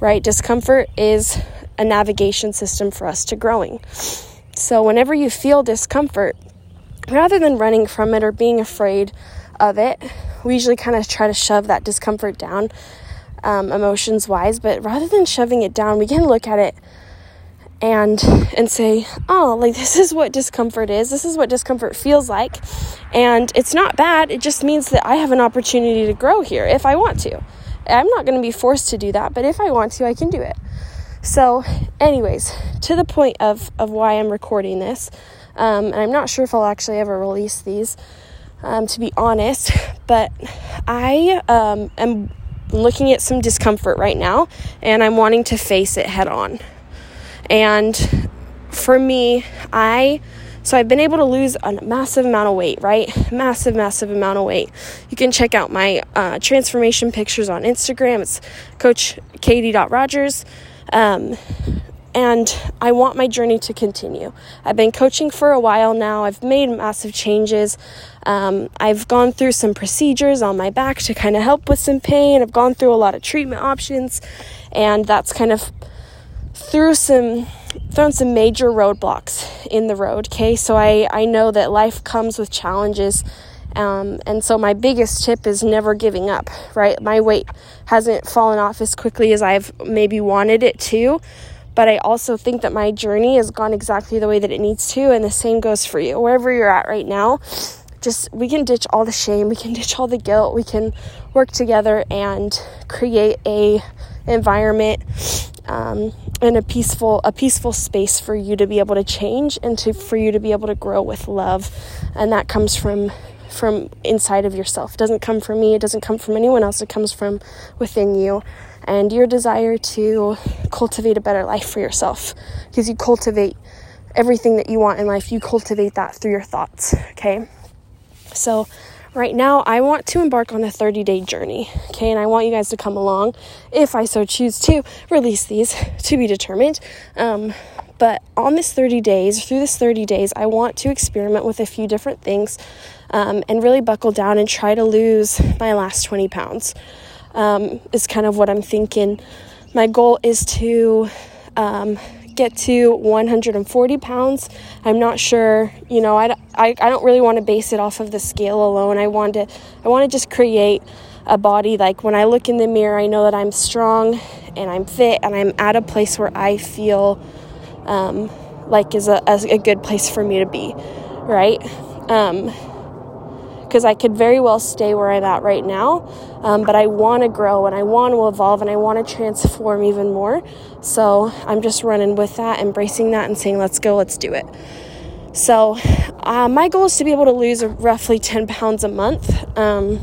Right? 0.00 0.22
Discomfort 0.22 0.88
is 0.96 1.38
a 1.78 1.84
navigation 1.84 2.52
system 2.52 2.90
for 2.90 3.06
us 3.06 3.24
to 3.26 3.36
growing. 3.36 3.80
So, 4.54 4.82
whenever 4.82 5.14
you 5.14 5.30
feel 5.30 5.62
discomfort, 5.62 6.36
rather 7.10 7.38
than 7.38 7.58
running 7.58 7.86
from 7.86 8.14
it 8.14 8.22
or 8.22 8.32
being 8.32 8.60
afraid 8.60 9.12
of 9.58 9.78
it, 9.78 10.00
we 10.44 10.54
usually 10.54 10.76
kind 10.76 10.96
of 10.96 11.06
try 11.06 11.26
to 11.26 11.34
shove 11.34 11.66
that 11.66 11.84
discomfort 11.84 12.38
down, 12.38 12.70
um, 13.44 13.72
emotions 13.72 14.28
wise. 14.28 14.58
But 14.60 14.82
rather 14.82 15.06
than 15.06 15.26
shoving 15.26 15.62
it 15.62 15.74
down, 15.74 15.98
we 15.98 16.06
can 16.06 16.24
look 16.24 16.46
at 16.46 16.58
it 16.58 16.74
and 17.82 18.22
and 18.56 18.70
say, 18.70 19.06
"Oh, 19.28 19.56
like 19.58 19.74
this 19.74 19.96
is 19.96 20.12
what 20.12 20.32
discomfort 20.32 20.90
is. 20.90 21.10
This 21.10 21.24
is 21.24 21.36
what 21.36 21.48
discomfort 21.48 21.96
feels 21.96 22.28
like." 22.28 22.56
And 23.12 23.50
it's 23.54 23.74
not 23.74 23.96
bad. 23.96 24.30
It 24.30 24.40
just 24.40 24.62
means 24.62 24.90
that 24.90 25.06
I 25.06 25.16
have 25.16 25.32
an 25.32 25.40
opportunity 25.40 26.06
to 26.06 26.12
grow 26.12 26.42
here 26.42 26.66
if 26.66 26.84
I 26.86 26.96
want 26.96 27.20
to. 27.20 27.42
I'm 27.86 28.06
not 28.08 28.24
going 28.24 28.36
to 28.36 28.42
be 28.42 28.52
forced 28.52 28.88
to 28.90 28.98
do 28.98 29.10
that, 29.12 29.34
but 29.34 29.44
if 29.44 29.60
I 29.60 29.70
want 29.70 29.92
to, 29.92 30.06
I 30.06 30.14
can 30.14 30.30
do 30.30 30.40
it. 30.40 30.56
So, 31.22 31.64
anyways, 31.98 32.52
to 32.82 32.96
the 32.96 33.04
point 33.04 33.36
of 33.40 33.70
of 33.78 33.90
why 33.90 34.14
I'm 34.14 34.30
recording 34.30 34.78
this, 34.78 35.10
um, 35.56 35.86
and 35.86 35.96
I'm 35.96 36.12
not 36.12 36.28
sure 36.28 36.44
if 36.44 36.54
I'll 36.54 36.64
actually 36.64 36.98
ever 36.98 37.18
release 37.18 37.60
these, 37.60 37.96
um, 38.62 38.86
to 38.88 39.00
be 39.00 39.12
honest. 39.16 39.72
But 40.06 40.32
I 40.88 41.40
um, 41.46 41.88
am 41.96 42.32
looking 42.72 43.12
at 43.12 43.22
some 43.22 43.40
discomfort 43.40 43.96
right 43.96 44.16
now, 44.16 44.48
and 44.82 45.04
I'm 45.04 45.16
wanting 45.16 45.44
to 45.44 45.56
face 45.56 45.96
it 45.96 46.06
head 46.06 46.26
on. 46.26 46.58
And 47.48 48.28
for 48.72 48.98
me, 48.98 49.44
I 49.72 50.20
so 50.62 50.76
I've 50.76 50.88
been 50.88 51.00
able 51.00 51.16
to 51.16 51.24
lose 51.24 51.56
a 51.62 51.72
massive 51.82 52.26
amount 52.26 52.48
of 52.48 52.54
weight, 52.54 52.82
right? 52.82 53.10
Massive, 53.32 53.74
massive 53.74 54.10
amount 54.10 54.38
of 54.38 54.44
weight. 54.44 54.70
You 55.08 55.16
can 55.16 55.32
check 55.32 55.54
out 55.54 55.72
my 55.72 56.02
uh, 56.14 56.38
transformation 56.38 57.12
pictures 57.12 57.48
on 57.48 57.62
Instagram. 57.62 58.20
It's 58.20 58.40
Coach 58.78 59.18
Katie.Rogers. 59.40 60.44
Um, 60.92 61.36
and 62.14 62.58
I 62.80 62.92
want 62.92 63.16
my 63.16 63.28
journey 63.28 63.58
to 63.60 63.72
continue. 63.72 64.32
I've 64.64 64.76
been 64.76 64.92
coaching 64.92 65.30
for 65.30 65.52
a 65.52 65.60
while 65.60 65.94
now. 65.94 66.24
I've 66.24 66.42
made 66.42 66.66
massive 66.68 67.12
changes. 67.12 67.78
Um, 68.26 68.68
I've 68.78 69.06
gone 69.06 69.32
through 69.32 69.52
some 69.52 69.74
procedures 69.74 70.42
on 70.42 70.56
my 70.56 70.70
back 70.70 70.98
to 70.98 71.14
kind 71.14 71.36
of 71.36 71.42
help 71.42 71.68
with 71.68 71.78
some 71.78 72.00
pain. 72.00 72.42
I've 72.42 72.52
gone 72.52 72.74
through 72.74 72.92
a 72.92 72.96
lot 72.96 73.14
of 73.14 73.22
treatment 73.22 73.62
options, 73.62 74.20
and 74.72 75.04
that's 75.04 75.32
kind 75.32 75.52
of 75.52 75.70
through 76.54 76.94
some 76.94 77.46
thrown 77.92 78.10
some 78.10 78.34
major 78.34 78.70
roadblocks 78.70 79.66
in 79.68 79.86
the 79.86 79.94
road. 79.94 80.26
Okay, 80.28 80.56
so 80.56 80.76
I 80.76 81.08
I 81.10 81.24
know 81.24 81.50
that 81.52 81.70
life 81.70 82.02
comes 82.02 82.38
with 82.38 82.50
challenges. 82.50 83.24
Um, 83.76 84.18
and 84.26 84.42
so 84.42 84.58
my 84.58 84.74
biggest 84.74 85.24
tip 85.24 85.46
is 85.46 85.62
never 85.62 85.94
giving 85.94 86.28
up, 86.28 86.50
right? 86.74 87.00
My 87.00 87.20
weight 87.20 87.48
hasn't 87.84 88.26
fallen 88.26 88.58
off 88.58 88.80
as 88.80 88.96
quickly 88.96 89.32
as 89.32 89.42
I've 89.42 89.72
maybe 89.86 90.20
wanted 90.20 90.64
it 90.64 90.80
to, 90.80 91.20
but 91.74 91.88
I 91.88 91.98
also 91.98 92.36
think 92.36 92.62
that 92.62 92.72
my 92.72 92.90
journey 92.90 93.36
has 93.36 93.50
gone 93.50 93.72
exactly 93.72 94.18
the 94.18 94.28
way 94.28 94.38
that 94.38 94.50
it 94.50 94.60
needs 94.60 94.92
to, 94.94 95.12
and 95.12 95.24
the 95.24 95.30
same 95.30 95.60
goes 95.60 95.84
for 95.84 96.00
you. 96.00 96.20
Wherever 96.20 96.52
you're 96.52 96.70
at 96.70 96.88
right 96.88 97.06
now, 97.06 97.40
just 98.00 98.32
we 98.32 98.48
can 98.48 98.64
ditch 98.64 98.86
all 98.90 99.04
the 99.04 99.12
shame, 99.12 99.48
we 99.48 99.56
can 99.56 99.72
ditch 99.74 99.98
all 99.98 100.06
the 100.06 100.18
guilt, 100.18 100.54
we 100.54 100.64
can 100.64 100.92
work 101.34 101.50
together 101.50 102.04
and 102.10 102.60
create 102.88 103.38
a 103.46 103.80
environment 104.26 105.02
um, 105.66 106.12
and 106.42 106.56
a 106.56 106.62
peaceful 106.62 107.20
a 107.24 107.32
peaceful 107.32 107.72
space 107.72 108.18
for 108.18 108.34
you 108.34 108.56
to 108.56 108.66
be 108.66 108.78
able 108.78 108.94
to 108.94 109.04
change 109.04 109.58
and 109.62 109.78
to 109.78 109.92
for 109.92 110.16
you 110.16 110.32
to 110.32 110.40
be 110.40 110.52
able 110.52 110.66
to 110.66 110.74
grow 110.74 111.02
with 111.02 111.28
love, 111.28 111.70
and 112.14 112.32
that 112.32 112.48
comes 112.48 112.74
from 112.76 113.10
from 113.48 113.90
inside 114.04 114.44
of 114.44 114.54
yourself. 114.54 114.94
It 114.94 114.98
doesn't 114.98 115.20
come 115.20 115.40
from 115.40 115.60
me, 115.60 115.74
it 115.74 115.80
doesn't 115.80 116.00
come 116.00 116.18
from 116.18 116.36
anyone 116.36 116.62
else, 116.62 116.80
it 116.80 116.88
comes 116.88 117.12
from 117.12 117.40
within 117.78 118.14
you 118.14 118.42
and 118.84 119.12
your 119.12 119.26
desire 119.26 119.78
to 119.78 120.36
cultivate 120.70 121.16
a 121.16 121.20
better 121.20 121.44
life 121.44 121.68
for 121.68 121.80
yourself 121.80 122.34
because 122.68 122.88
you 122.88 122.96
cultivate 122.96 123.56
everything 124.14 124.56
that 124.56 124.68
you 124.68 124.78
want 124.78 124.98
in 124.98 125.06
life, 125.06 125.30
you 125.30 125.40
cultivate 125.40 125.94
that 125.94 126.14
through 126.14 126.32
your 126.32 126.42
thoughts, 126.42 126.94
okay? 127.12 127.48
So, 128.34 128.66
right 129.14 129.34
now, 129.34 129.60
I 129.60 129.80
want 129.80 130.06
to 130.06 130.20
embark 130.20 130.52
on 130.52 130.64
a 130.64 130.70
30 130.70 131.04
day 131.04 131.20
journey, 131.20 131.70
okay? 131.90 132.10
And 132.10 132.18
I 132.18 132.26
want 132.26 132.46
you 132.46 132.52
guys 132.52 132.68
to 132.70 132.76
come 132.76 132.96
along 132.96 133.34
if 133.72 133.94
I 133.94 134.04
so 134.04 134.24
choose 134.24 134.58
to 134.60 134.82
release 135.10 135.44
these 135.44 135.74
to 135.98 136.16
be 136.16 136.26
determined. 136.26 136.80
Um, 137.16 137.54
but 137.98 138.22
on 138.34 138.54
this 138.54 138.72
30 138.72 139.02
days, 139.02 139.44
through 139.44 139.60
this 139.60 139.76
30 139.76 140.06
days, 140.06 140.32
I 140.34 140.46
want 140.46 140.76
to 140.78 140.90
experiment 140.90 141.44
with 141.44 141.60
a 141.60 141.66
few 141.66 141.86
different 141.86 142.22
things 142.22 142.58
um, 143.10 143.44
and 143.46 143.62
really 143.62 143.82
buckle 143.82 144.10
down 144.10 144.38
and 144.38 144.48
try 144.48 144.74
to 144.74 144.84
lose 144.84 145.38
my 145.60 145.74
last 145.74 146.04
20 146.04 146.26
pounds. 146.28 146.74
Um, 147.34 147.80
is 147.92 148.06
kind 148.06 148.26
of 148.26 148.36
what 148.36 148.50
I'm 148.50 148.62
thinking. 148.62 149.20
My 149.72 149.86
goal 149.86 150.18
is 150.22 150.44
to 150.46 151.08
um, 151.56 151.98
get 152.34 152.56
to 152.56 152.94
140 152.96 153.98
pounds. 153.98 154.48
I'm 154.84 154.98
not 154.98 155.20
sure, 155.20 155.72
you 155.88 156.00
know, 156.00 156.16
I, 156.16 156.34
I, 156.54 156.74
I 156.80 156.88
don't 156.88 157.04
really 157.04 157.20
want 157.20 157.36
to 157.36 157.42
base 157.42 157.72
it 157.72 157.78
off 157.78 158.00
of 158.00 158.10
the 158.10 158.18
scale 158.18 158.64
alone. 158.66 158.98
I 158.98 159.06
want 159.06 159.34
to, 159.34 159.46
I 159.84 159.88
want 159.88 160.10
to 160.10 160.14
just 160.14 160.30
create 160.30 160.82
a 161.26 161.38
body 161.38 161.76
like 161.76 162.02
when 162.02 162.14
I 162.14 162.24
look 162.24 162.48
in 162.48 162.56
the 162.56 162.66
mirror, 162.66 162.98
I 162.98 163.06
know 163.06 163.24
that 163.24 163.34
I'm 163.34 163.52
strong 163.52 164.18
and 164.56 164.70
I'm 164.70 164.84
fit 164.86 165.20
and 165.22 165.34
I'm 165.34 165.52
at 165.58 165.76
a 165.76 165.82
place 165.82 166.18
where 166.18 166.36
I 166.36 166.56
feel 166.56 167.20
um, 167.86 168.30
like 168.68 168.94
is 168.94 169.08
a, 169.08 169.22
a, 169.26 169.58
good 169.58 169.82
place 169.82 170.08
for 170.08 170.24
me 170.24 170.38
to 170.38 170.46
be, 170.46 170.72
right? 170.74 171.62
Um, 172.10 172.48
because 173.70 173.84
I 173.84 173.94
could 173.94 174.16
very 174.16 174.40
well 174.40 174.58
stay 174.58 174.94
where 174.94 175.12
I'm 175.12 175.22
at 175.22 175.44
right 175.44 175.64
now, 175.64 176.08
um, 176.42 176.64
but 176.64 176.74
I 176.74 176.88
want 176.88 177.22
to 177.22 177.28
grow 177.28 177.66
and 177.66 177.74
I 177.74 177.84
want 177.84 178.12
to 178.14 178.26
evolve 178.26 178.62
and 178.62 178.68
I 178.68 178.74
want 178.74 179.06
to 179.06 179.14
transform 179.14 179.84
even 179.84 180.12
more. 180.12 180.42
So 180.82 181.30
I'm 181.46 181.62
just 181.62 181.84
running 181.84 182.16
with 182.16 182.34
that, 182.36 182.58
embracing 182.58 183.12
that, 183.12 183.26
and 183.26 183.38
saying, 183.38 183.58
let's 183.58 183.78
go, 183.78 183.94
let's 183.94 184.18
do 184.18 184.34
it. 184.34 184.44
So, 185.32 185.78
uh, 186.24 186.48
my 186.48 186.68
goal 186.68 186.86
is 186.86 186.96
to 186.96 187.04
be 187.04 187.12
able 187.12 187.26
to 187.26 187.32
lose 187.32 187.64
roughly 187.64 188.18
10 188.18 188.48
pounds 188.48 188.82
a 188.82 188.88
month. 188.88 189.30
Um, 189.56 190.00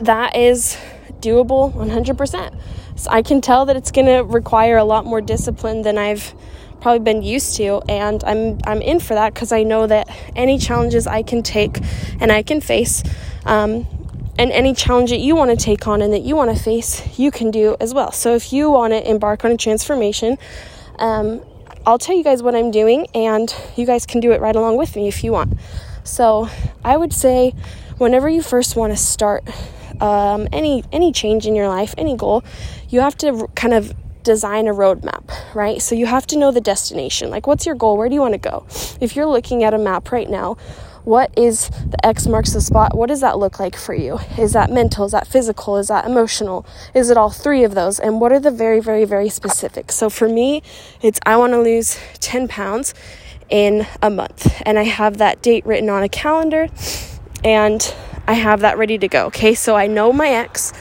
that 0.00 0.34
is 0.34 0.76
doable 1.20 1.72
100%. 1.72 2.58
So 2.96 3.08
I 3.10 3.22
can 3.22 3.40
tell 3.40 3.66
that 3.66 3.76
it's 3.76 3.92
going 3.92 4.06
to 4.06 4.24
require 4.24 4.76
a 4.78 4.84
lot 4.84 5.06
more 5.06 5.20
discipline 5.20 5.82
than 5.82 5.96
I've 5.96 6.34
probably 6.80 7.00
been 7.00 7.22
used 7.22 7.56
to 7.56 7.82
and 7.88 8.22
I'm 8.24 8.58
I'm 8.66 8.82
in 8.82 9.00
for 9.00 9.14
that 9.14 9.34
because 9.34 9.52
I 9.52 9.62
know 9.62 9.86
that 9.86 10.08
any 10.34 10.58
challenges 10.58 11.06
I 11.06 11.22
can 11.22 11.42
take 11.42 11.78
and 12.20 12.32
I 12.32 12.42
can 12.42 12.60
face 12.60 13.02
um, 13.44 13.86
and 14.38 14.50
any 14.52 14.74
challenge 14.74 15.10
that 15.10 15.20
you 15.20 15.36
want 15.36 15.50
to 15.50 15.56
take 15.56 15.86
on 15.86 16.02
and 16.02 16.12
that 16.12 16.22
you 16.22 16.36
want 16.36 16.56
to 16.56 16.62
face 16.62 17.18
you 17.18 17.30
can 17.30 17.50
do 17.50 17.76
as 17.80 17.92
well. 17.92 18.12
So 18.12 18.34
if 18.34 18.52
you 18.52 18.70
want 18.70 18.92
to 18.92 19.08
embark 19.08 19.44
on 19.44 19.52
a 19.52 19.56
transformation 19.56 20.38
um, 20.98 21.42
I'll 21.86 21.98
tell 21.98 22.16
you 22.16 22.24
guys 22.24 22.42
what 22.42 22.54
I'm 22.54 22.70
doing 22.70 23.06
and 23.14 23.54
you 23.76 23.86
guys 23.86 24.06
can 24.06 24.20
do 24.20 24.32
it 24.32 24.40
right 24.40 24.54
along 24.54 24.76
with 24.76 24.96
me 24.96 25.08
if 25.08 25.24
you 25.24 25.32
want. 25.32 25.54
So 26.04 26.48
I 26.84 26.96
would 26.96 27.12
say 27.12 27.54
whenever 27.98 28.28
you 28.28 28.42
first 28.42 28.76
want 28.76 28.92
to 28.92 28.96
start 28.96 29.44
um, 30.00 30.48
any 30.52 30.82
any 30.92 31.12
change 31.12 31.46
in 31.46 31.54
your 31.54 31.68
life 31.68 31.94
any 31.98 32.16
goal 32.16 32.42
you 32.88 33.00
have 33.00 33.16
to 33.18 33.46
kind 33.54 33.74
of 33.74 33.94
design 34.22 34.66
a 34.68 34.72
roadmap, 34.72 35.54
right? 35.54 35.80
So 35.80 35.94
you 35.94 36.06
have 36.06 36.26
to 36.28 36.38
know 36.38 36.50
the 36.50 36.60
destination. 36.60 37.30
Like, 37.30 37.46
what's 37.46 37.66
your 37.66 37.74
goal? 37.74 37.96
Where 37.96 38.08
do 38.08 38.14
you 38.14 38.20
want 38.20 38.34
to 38.34 38.38
go? 38.38 38.66
If 39.00 39.16
you're 39.16 39.26
looking 39.26 39.64
at 39.64 39.74
a 39.74 39.78
map 39.78 40.12
right 40.12 40.28
now, 40.28 40.56
what 41.04 41.32
is 41.36 41.70
the 41.70 42.04
X 42.04 42.26
marks 42.26 42.52
the 42.52 42.60
spot? 42.60 42.94
What 42.94 43.08
does 43.08 43.20
that 43.22 43.38
look 43.38 43.58
like 43.58 43.74
for 43.74 43.94
you? 43.94 44.18
Is 44.38 44.52
that 44.52 44.70
mental? 44.70 45.06
Is 45.06 45.12
that 45.12 45.26
physical? 45.26 45.76
Is 45.78 45.88
that 45.88 46.04
emotional? 46.04 46.66
Is 46.94 47.10
it 47.10 47.16
all 47.16 47.30
three 47.30 47.64
of 47.64 47.74
those? 47.74 47.98
And 47.98 48.20
what 48.20 48.32
are 48.32 48.40
the 48.40 48.50
very, 48.50 48.80
very, 48.80 49.04
very 49.04 49.30
specific? 49.30 49.92
So 49.92 50.10
for 50.10 50.28
me, 50.28 50.62
it's 51.00 51.18
I 51.24 51.36
want 51.36 51.52
to 51.54 51.60
lose 51.60 51.98
10 52.20 52.48
pounds 52.48 52.94
in 53.48 53.86
a 54.02 54.10
month. 54.10 54.52
And 54.66 54.78
I 54.78 54.84
have 54.84 55.16
that 55.18 55.42
date 55.42 55.64
written 55.64 55.88
on 55.88 56.02
a 56.02 56.08
calendar 56.08 56.68
and 57.42 57.94
I 58.26 58.34
have 58.34 58.60
that 58.60 58.78
ready 58.78 58.98
to 58.98 59.08
go. 59.08 59.26
Okay, 59.26 59.54
so 59.54 59.76
I 59.76 59.86
know 59.86 60.12
my 60.12 60.28
X, 60.28 60.72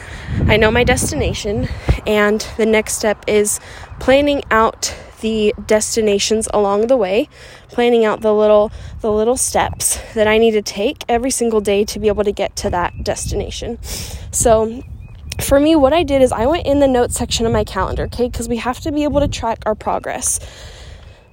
I 0.47 0.57
know 0.57 0.71
my 0.71 0.83
destination, 0.83 1.67
and 2.05 2.41
the 2.57 2.65
next 2.65 2.93
step 2.93 3.23
is 3.27 3.59
planning 3.99 4.43
out 4.51 4.95
the 5.21 5.53
destinations 5.65 6.47
along 6.53 6.87
the 6.87 6.95
way 6.95 7.27
planning 7.69 8.05
out 8.05 8.21
the 8.21 8.33
little 8.33 8.71
the 9.01 9.11
little 9.11 9.37
steps 9.37 9.99
that 10.13 10.27
I 10.27 10.37
need 10.37 10.51
to 10.51 10.61
take 10.61 11.03
every 11.07 11.31
single 11.31 11.61
day 11.61 11.85
to 11.85 11.99
be 11.99 12.07
able 12.07 12.23
to 12.23 12.31
get 12.31 12.55
to 12.57 12.69
that 12.71 13.03
destination. 13.03 13.79
So 14.31 14.83
for 15.41 15.59
me 15.59 15.75
what 15.75 15.93
I 15.93 16.03
did 16.03 16.21
is 16.21 16.31
I 16.31 16.45
went 16.45 16.65
in 16.65 16.79
the 16.79 16.87
notes 16.87 17.15
section 17.15 17.45
of 17.45 17.51
my 17.51 17.63
calendar, 17.63 18.03
okay? 18.03 18.29
Cuz 18.29 18.49
we 18.49 18.57
have 18.57 18.79
to 18.81 18.91
be 18.91 19.03
able 19.03 19.19
to 19.19 19.27
track 19.27 19.59
our 19.65 19.75
progress. 19.75 20.39